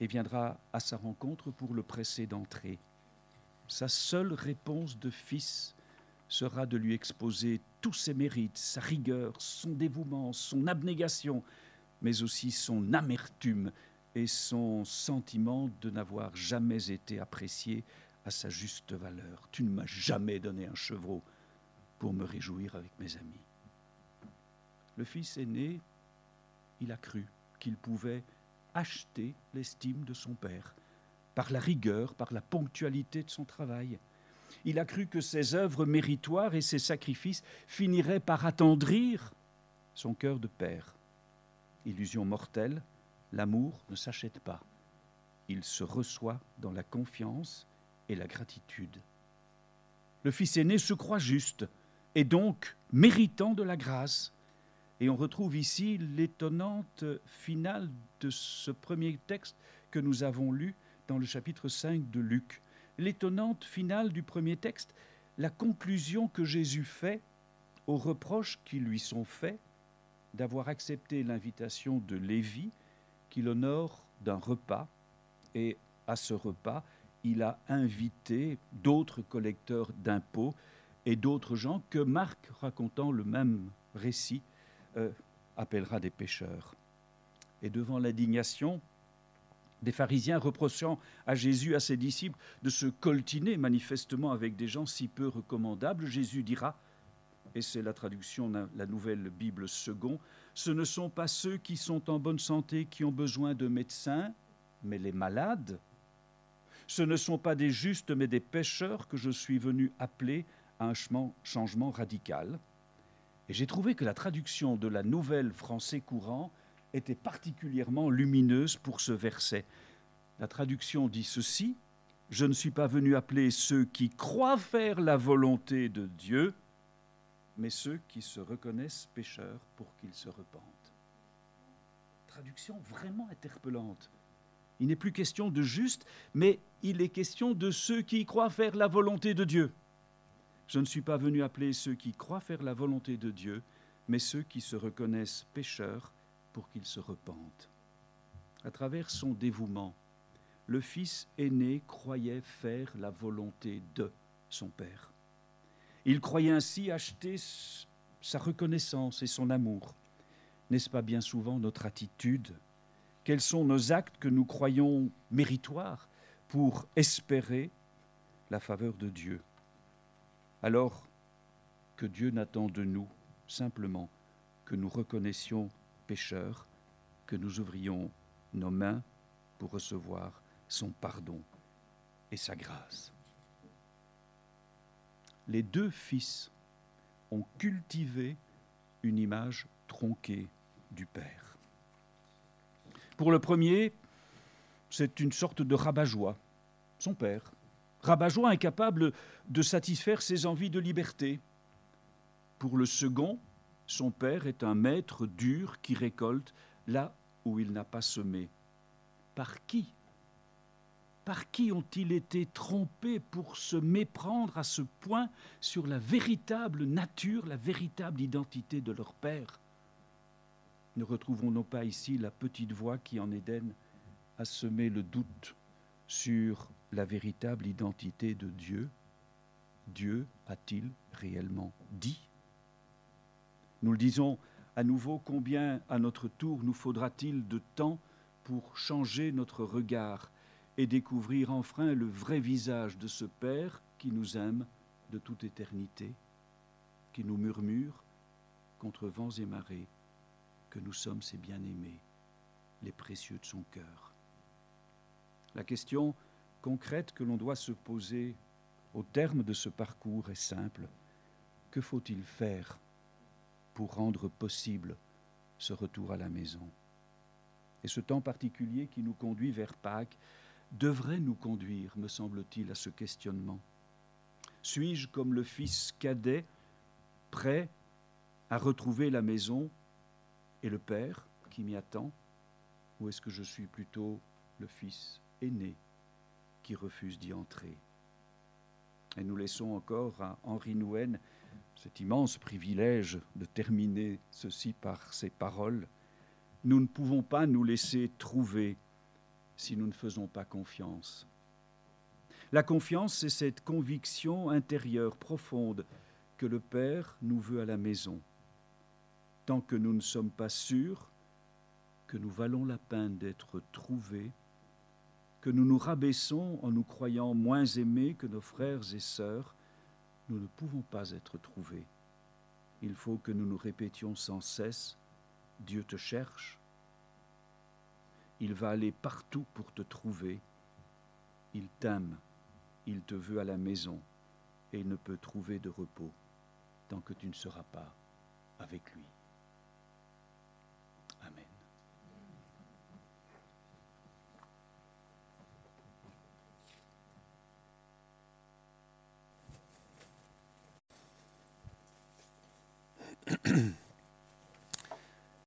et 0.00 0.06
viendra 0.06 0.58
à 0.72 0.80
sa 0.80 0.96
rencontre 0.96 1.50
pour 1.50 1.74
le 1.74 1.82
presser 1.82 2.26
d'entrer. 2.26 2.78
Sa 3.68 3.88
seule 3.88 4.32
réponse 4.32 4.98
de 4.98 5.10
fils 5.10 5.74
sera 6.28 6.66
de 6.66 6.76
lui 6.76 6.94
exposer 6.94 7.60
tous 7.80 7.92
ses 7.92 8.14
mérites, 8.14 8.56
sa 8.56 8.80
rigueur, 8.80 9.34
son 9.38 9.70
dévouement, 9.70 10.32
son 10.32 10.66
abnégation, 10.66 11.42
mais 12.00 12.22
aussi 12.22 12.50
son 12.50 12.92
amertume 12.94 13.70
et 14.14 14.26
son 14.26 14.84
sentiment 14.84 15.70
de 15.80 15.90
n'avoir 15.90 16.34
jamais 16.36 16.90
été 16.90 17.18
apprécié 17.18 17.84
à 18.24 18.30
sa 18.30 18.48
juste 18.48 18.92
valeur. 18.92 19.48
Tu 19.50 19.62
ne 19.62 19.70
m'as 19.70 19.86
jamais 19.86 20.38
donné 20.38 20.66
un 20.66 20.74
chevreau 20.74 21.22
pour 21.98 22.12
me 22.12 22.24
réjouir 22.24 22.74
avec 22.76 22.92
mes 22.98 23.16
amis. 23.16 23.40
Le 24.96 25.04
fils 25.04 25.38
aîné, 25.38 25.80
il 26.80 26.92
a 26.92 26.96
cru 26.96 27.26
qu'il 27.58 27.76
pouvait 27.76 28.22
acheter 28.74 29.34
l'estime 29.54 30.04
de 30.04 30.14
son 30.14 30.34
père 30.34 30.74
par 31.34 31.50
la 31.50 31.60
rigueur, 31.60 32.14
par 32.14 32.32
la 32.32 32.40
ponctualité 32.40 33.22
de 33.22 33.30
son 33.30 33.44
travail. 33.44 33.98
Il 34.64 34.78
a 34.78 34.84
cru 34.84 35.06
que 35.06 35.20
ses 35.20 35.54
œuvres 35.54 35.86
méritoires 35.86 36.54
et 36.54 36.60
ses 36.60 36.78
sacrifices 36.78 37.42
finiraient 37.66 38.20
par 38.20 38.44
attendrir 38.44 39.32
son 39.94 40.14
cœur 40.14 40.38
de 40.38 40.48
père. 40.48 40.94
Illusion 41.86 42.24
mortelle, 42.24 42.82
L'amour 43.32 43.80
ne 43.88 43.96
s'achète 43.96 44.40
pas. 44.40 44.62
Il 45.48 45.64
se 45.64 45.84
reçoit 45.84 46.40
dans 46.58 46.72
la 46.72 46.82
confiance 46.82 47.66
et 48.08 48.14
la 48.14 48.26
gratitude. 48.26 49.00
Le 50.22 50.30
fils 50.30 50.56
aîné 50.56 50.78
se 50.78 50.94
croit 50.94 51.18
juste 51.18 51.66
et 52.14 52.24
donc 52.24 52.76
méritant 52.92 53.54
de 53.54 53.62
la 53.62 53.76
grâce. 53.76 54.32
Et 55.00 55.08
on 55.08 55.16
retrouve 55.16 55.56
ici 55.56 55.98
l'étonnante 55.98 57.04
finale 57.26 57.90
de 58.20 58.30
ce 58.30 58.70
premier 58.70 59.18
texte 59.26 59.56
que 59.90 59.98
nous 59.98 60.22
avons 60.22 60.52
lu 60.52 60.74
dans 61.08 61.18
le 61.18 61.26
chapitre 61.26 61.68
5 61.68 62.10
de 62.10 62.20
Luc. 62.20 62.62
L'étonnante 62.98 63.64
finale 63.64 64.12
du 64.12 64.22
premier 64.22 64.56
texte, 64.56 64.94
la 65.38 65.50
conclusion 65.50 66.28
que 66.28 66.44
Jésus 66.44 66.84
fait 66.84 67.20
aux 67.86 67.96
reproches 67.96 68.60
qui 68.64 68.78
lui 68.78 68.98
sont 68.98 69.24
faits 69.24 69.58
d'avoir 70.34 70.68
accepté 70.68 71.24
l'invitation 71.24 71.98
de 72.06 72.16
Lévi 72.16 72.70
qu'il 73.32 73.48
honore 73.48 74.04
d'un 74.20 74.36
repas. 74.36 74.86
Et 75.54 75.76
à 76.06 76.16
ce 76.16 76.34
repas, 76.34 76.84
il 77.24 77.42
a 77.42 77.58
invité 77.68 78.58
d'autres 78.72 79.22
collecteurs 79.22 79.90
d'impôts 80.04 80.54
et 81.06 81.16
d'autres 81.16 81.56
gens 81.56 81.82
que 81.88 81.98
Marc, 81.98 82.38
racontant 82.60 83.10
le 83.10 83.24
même 83.24 83.70
récit, 83.94 84.42
euh, 84.98 85.10
appellera 85.56 85.98
des 85.98 86.10
pécheurs. 86.10 86.74
Et 87.62 87.70
devant 87.70 87.98
l'indignation 87.98 88.80
des 89.82 89.92
pharisiens 89.92 90.38
reprochant 90.38 90.98
à 91.26 91.34
Jésus, 91.34 91.74
à 91.74 91.80
ses 91.80 91.96
disciples, 91.96 92.38
de 92.62 92.70
se 92.70 92.86
coltiner 92.86 93.56
manifestement 93.56 94.30
avec 94.30 94.56
des 94.56 94.68
gens 94.68 94.86
si 94.86 95.08
peu 95.08 95.26
recommandables, 95.26 96.06
Jésus 96.06 96.42
dira, 96.42 96.76
et 97.54 97.62
c'est 97.62 97.82
la 97.82 97.92
traduction 97.92 98.48
de 98.48 98.66
la 98.76 98.86
nouvelle 98.86 99.30
Bible 99.30 99.68
second, 99.68 100.18
ce 100.54 100.70
ne 100.70 100.84
sont 100.84 101.10
pas 101.10 101.28
ceux 101.28 101.56
qui 101.56 101.76
sont 101.76 102.10
en 102.10 102.18
bonne 102.18 102.38
santé 102.38 102.86
qui 102.86 103.04
ont 103.04 103.12
besoin 103.12 103.54
de 103.54 103.68
médecins, 103.68 104.32
mais 104.82 104.98
les 104.98 105.12
malades. 105.12 105.78
Ce 106.86 107.02
ne 107.02 107.16
sont 107.16 107.38
pas 107.38 107.54
des 107.54 107.70
justes, 107.70 108.10
mais 108.10 108.26
des 108.26 108.40
pécheurs 108.40 109.08
que 109.08 109.16
je 109.16 109.30
suis 109.30 109.58
venu 109.58 109.92
appeler 109.98 110.44
à 110.78 110.86
un 110.86 110.94
changement 111.44 111.90
radical. 111.90 112.58
Et 113.48 113.54
j'ai 113.54 113.66
trouvé 113.66 113.94
que 113.94 114.04
la 114.04 114.14
traduction 114.14 114.76
de 114.76 114.88
la 114.88 115.02
nouvelle 115.02 115.52
français 115.52 116.00
courant 116.00 116.50
était 116.94 117.14
particulièrement 117.14 118.10
lumineuse 118.10 118.76
pour 118.76 119.00
ce 119.00 119.12
verset. 119.12 119.64
La 120.40 120.48
traduction 120.48 121.08
dit 121.08 121.24
ceci, 121.24 121.76
Je 122.30 122.46
ne 122.46 122.52
suis 122.52 122.70
pas 122.70 122.86
venu 122.86 123.14
appeler 123.14 123.50
ceux 123.50 123.84
qui 123.84 124.08
croient 124.08 124.56
faire 124.56 125.00
la 125.00 125.18
volonté 125.18 125.90
de 125.90 126.06
Dieu, 126.06 126.54
mais 127.62 127.70
ceux 127.70 128.00
qui 128.08 128.22
se 128.22 128.40
reconnaissent 128.40 129.08
pécheurs 129.14 129.60
pour 129.76 129.94
qu'ils 129.96 130.14
se 130.14 130.28
repentent. 130.28 130.92
Traduction 132.26 132.76
vraiment 132.90 133.28
interpellante. 133.30 134.10
Il 134.80 134.88
n'est 134.88 134.96
plus 134.96 135.12
question 135.12 135.48
de 135.48 135.62
juste, 135.62 136.04
mais 136.34 136.58
il 136.82 137.00
est 137.00 137.08
question 137.08 137.54
de 137.54 137.70
ceux 137.70 138.02
qui 138.02 138.26
croient 138.26 138.50
faire 138.50 138.74
la 138.74 138.88
volonté 138.88 139.32
de 139.32 139.44
Dieu. 139.44 139.72
Je 140.66 140.80
ne 140.80 140.84
suis 140.84 141.02
pas 141.02 141.16
venu 141.16 141.44
appeler 141.44 141.72
ceux 141.72 141.94
qui 141.94 142.12
croient 142.12 142.40
faire 142.40 142.64
la 142.64 142.74
volonté 142.74 143.16
de 143.16 143.30
Dieu, 143.30 143.62
mais 144.08 144.18
ceux 144.18 144.42
qui 144.42 144.60
se 144.60 144.74
reconnaissent 144.74 145.46
pécheurs 145.54 146.12
pour 146.52 146.68
qu'ils 146.68 146.86
se 146.86 146.98
repentent. 146.98 147.70
À 148.64 148.72
travers 148.72 149.08
son 149.08 149.34
dévouement, 149.34 149.94
le 150.66 150.80
fils 150.80 151.28
aîné 151.38 151.80
croyait 151.86 152.40
faire 152.40 152.92
la 152.98 153.10
volonté 153.10 153.82
de 153.94 154.10
son 154.50 154.68
père. 154.68 155.11
Il 156.04 156.20
croyait 156.20 156.50
ainsi 156.50 156.90
acheter 156.90 157.36
sa 158.20 158.38
reconnaissance 158.38 159.22
et 159.22 159.26
son 159.26 159.50
amour. 159.50 159.94
N'est-ce 160.70 160.90
pas 160.90 161.02
bien 161.02 161.20
souvent 161.20 161.58
notre 161.58 161.86
attitude? 161.86 162.56
Quels 163.24 163.40
sont 163.40 163.64
nos 163.64 163.92
actes 163.92 164.18
que 164.18 164.28
nous 164.28 164.44
croyons 164.44 165.10
méritoires 165.30 166.08
pour 166.48 166.88
espérer 166.96 167.70
la 168.50 168.58
faveur 168.58 168.94
de 168.94 169.08
Dieu? 169.08 169.40
Alors 170.62 171.06
que 171.96 172.06
Dieu 172.06 172.30
n'attend 172.30 172.66
de 172.66 172.82
nous 172.82 173.08
simplement 173.46 174.08
que 174.64 174.74
nous 174.74 174.88
reconnaissions 174.88 175.68
pécheurs, 176.06 176.66
que 177.26 177.36
nous 177.36 177.60
ouvrions 177.60 178.10
nos 178.54 178.70
mains 178.70 179.02
pour 179.58 179.70
recevoir 179.70 180.42
son 180.66 180.90
pardon 180.90 181.40
et 182.30 182.36
sa 182.36 182.56
grâce 182.56 183.12
les 185.48 185.62
deux 185.62 185.90
fils 185.90 186.50
ont 187.30 187.44
cultivé 187.58 188.36
une 189.02 189.18
image 189.18 189.66
tronquée 189.86 190.48
du 190.90 191.06
Père. 191.06 191.56
Pour 193.16 193.30
le 193.30 193.38
premier, 193.38 193.92
c'est 194.90 195.20
une 195.20 195.32
sorte 195.32 195.62
de 195.62 195.74
rabat-joie, 195.74 196.36
son 196.98 197.14
Père. 197.14 197.52
Rabat-joie 198.02 198.50
incapable 198.50 199.12
de 199.48 199.62
satisfaire 199.62 200.22
ses 200.22 200.46
envies 200.46 200.70
de 200.70 200.80
liberté. 200.80 201.40
Pour 202.58 202.76
le 202.76 202.86
second, 202.86 203.38
son 203.86 204.10
Père 204.10 204.46
est 204.46 204.62
un 204.62 204.74
maître 204.74 205.26
dur 205.26 205.80
qui 205.80 205.94
récolte 205.94 206.54
là 206.86 207.14
où 207.44 207.58
il 207.58 207.72
n'a 207.72 207.84
pas 207.84 208.00
semé. 208.00 208.48
Par 209.34 209.64
qui 209.66 209.92
Par 211.24 211.50
qui 211.50 211.70
ont-ils 211.70 212.12
été 212.12 212.46
trompés 212.46 213.20
pour 213.20 213.56
se 213.56 213.76
méprendre 213.76 214.58
à 214.58 214.64
ce 214.64 214.82
point 214.82 215.28
sur 215.60 215.86
la 215.86 215.98
véritable 215.98 216.84
nature, 216.84 217.46
la 217.46 217.56
véritable 217.56 218.20
identité 218.20 218.80
de 218.80 218.92
leur 218.92 219.14
Père? 219.14 219.60
Ne 220.96 221.04
retrouvons-nous 221.04 221.62
pas 221.62 221.84
ici 221.84 222.18
la 222.18 222.30
petite 222.30 222.72
voix 222.72 222.98
qui, 222.98 223.20
en 223.20 223.30
Éden, 223.30 223.72
a 224.38 224.44
semé 224.44 224.90
le 224.90 225.02
doute 225.02 225.54
sur 226.06 226.68
la 226.90 227.04
véritable 227.04 227.66
identité 227.66 228.34
de 228.34 228.48
Dieu? 228.48 228.90
Dieu 229.86 230.26
a-t-il 230.46 230.90
réellement 231.12 231.72
dit? 231.92 232.28
Nous 233.82 233.92
le 233.92 233.98
disons 233.98 234.38
à 234.74 234.84
nouveau, 234.84 235.18
combien 235.24 235.80
à 235.88 235.98
notre 235.98 236.28
tour 236.28 236.64
nous 236.64 236.72
faudra-t-il 236.72 237.46
de 237.46 237.60
temps 237.76 237.98
pour 238.44 238.76
changer 238.76 239.30
notre 239.32 239.64
regard 239.64 240.30
et 240.78 240.86
découvrir 240.86 241.52
enfin 241.52 241.94
le 241.94 242.06
vrai 242.06 242.40
visage 242.40 242.96
de 242.98 243.06
ce 243.06 243.24
Père 243.24 243.82
qui 243.98 244.10
nous 244.10 244.36
aime 244.36 244.66
de 245.10 245.18
toute 245.18 245.44
éternité, 245.44 246.12
qui 247.12 247.24
nous 247.24 247.36
murmure 247.36 248.02
contre 248.78 249.08
vents 249.08 249.30
et 249.30 249.46
marées 249.46 249.86
que 250.70 250.78
nous 250.78 250.92
sommes 250.92 251.22
ses 251.22 251.36
bien-aimés, 251.36 252.00
les 252.82 252.92
précieux 252.92 253.38
de 253.38 253.44
son 253.44 253.62
cœur. 253.70 254.12
La 255.54 255.64
question 255.64 256.14
concrète 256.62 257.12
que 257.12 257.24
l'on 257.24 257.36
doit 257.36 257.56
se 257.56 257.72
poser 257.72 258.34
au 258.94 259.02
terme 259.02 259.42
de 259.42 259.52
ce 259.52 259.68
parcours 259.68 260.30
est 260.30 260.34
simple. 260.34 260.88
Que 261.70 261.80
faut-il 261.80 262.22
faire 262.22 262.78
pour 263.74 263.94
rendre 263.94 264.28
possible 264.28 264.96
ce 265.58 265.74
retour 265.74 266.12
à 266.12 266.16
la 266.16 266.28
maison? 266.28 266.66
Et 267.84 267.88
ce 267.88 268.00
temps 268.00 268.20
particulier 268.20 268.86
qui 268.86 269.02
nous 269.02 269.14
conduit 269.14 269.50
vers 269.50 269.74
Pâques 269.74 270.16
devrait 270.72 271.20
nous 271.20 271.34
conduire, 271.34 271.92
me 271.96 272.08
semble-t-il, 272.08 272.70
à 272.70 272.74
ce 272.74 272.90
questionnement. 272.90 273.60
Suis-je 274.62 275.08
comme 275.08 275.34
le 275.34 275.42
fils 275.42 275.92
cadet, 275.98 276.44
prêt 277.30 277.68
à 278.50 278.58
retrouver 278.58 279.10
la 279.10 279.22
maison 279.22 279.70
et 280.62 280.68
le 280.68 280.78
père 280.78 281.26
qui 281.50 281.62
m'y 281.62 281.76
attend 281.76 282.10
Ou 283.00 283.08
est-ce 283.08 283.20
que 283.20 283.30
je 283.30 283.42
suis 283.42 283.66
plutôt 283.66 284.20
le 284.58 284.66
fils 284.66 285.20
aîné 285.40 285.74
qui 286.62 286.74
refuse 286.74 287.18
d'y 287.18 287.32
entrer? 287.32 287.76
Et 289.16 289.24
nous 289.24 289.36
laissons 289.36 289.72
encore 289.72 290.20
à 290.20 290.38
Henri 290.42 290.74
Nouwen 290.74 291.18
cet 291.74 292.00
immense 292.00 292.38
privilège 292.38 293.18
de 293.34 293.44
terminer 293.44 294.20
ceci 294.30 294.72
par 294.72 295.12
ces 295.12 295.30
paroles. 295.30 295.86
Nous 296.64 296.80
ne 296.80 296.86
pouvons 296.86 297.22
pas 297.22 297.46
nous 297.46 297.64
laisser 297.64 298.10
trouver 298.18 298.76
si 299.62 299.76
nous 299.76 299.86
ne 299.86 299.92
faisons 299.92 300.26
pas 300.26 300.44
confiance. 300.44 301.26
La 302.50 302.62
confiance, 302.62 303.18
c'est 303.18 303.28
cette 303.28 303.64
conviction 303.64 304.50
intérieure 304.50 305.16
profonde 305.16 305.86
que 306.36 306.46
le 306.46 306.60
Père 306.60 307.16
nous 307.22 307.40
veut 307.40 307.60
à 307.60 307.64
la 307.64 307.76
maison. 307.76 308.20
Tant 309.46 309.60
que 309.60 309.76
nous 309.76 309.94
ne 309.94 310.00
sommes 310.00 310.30
pas 310.30 310.48
sûrs 310.48 311.10
que 312.08 312.18
nous 312.18 312.30
valons 312.30 312.64
la 312.64 312.76
peine 312.76 313.16
d'être 313.16 313.62
trouvés, 313.72 314.30
que 315.40 315.50
nous 315.50 315.64
nous 315.64 315.78
rabaissons 315.78 316.58
en 316.62 316.70
nous 316.70 316.82
croyant 316.82 317.32
moins 317.32 317.64
aimés 317.64 318.14
que 318.14 318.26
nos 318.26 318.42
frères 318.42 318.94
et 318.94 319.00
sœurs, 319.00 319.54
nous 320.28 320.38
ne 320.38 320.46
pouvons 320.46 320.82
pas 320.82 321.12
être 321.12 321.38
trouvés. 321.38 321.86
Il 322.82 322.94
faut 322.94 323.16
que 323.16 323.32
nous 323.32 323.46
nous 323.46 323.56
répétions 323.56 324.14
sans 324.14 324.40
cesse, 324.40 324.98
Dieu 325.60 325.84
te 325.84 325.96
cherche, 325.96 326.58
il 328.42 328.54
va 328.54 328.70
aller 328.70 328.90
partout 328.90 329.46
pour 329.54 329.72
te 329.72 329.82
trouver. 329.82 330.40
Il 331.54 331.68
t'aime, 331.78 332.16
il 332.86 333.00
te 333.02 333.14
veut 333.14 333.38
à 333.38 333.44
la 333.44 333.56
maison, 333.56 334.00
et 334.72 334.82
ne 334.82 334.96
peut 334.96 335.16
trouver 335.16 335.60
de 335.60 335.68
repos 335.68 336.10
tant 336.88 337.00
que 337.00 337.12
tu 337.12 337.28
ne 337.28 337.32
seras 337.32 337.62
pas 337.62 337.94
avec 338.58 338.82
lui. 338.94 339.04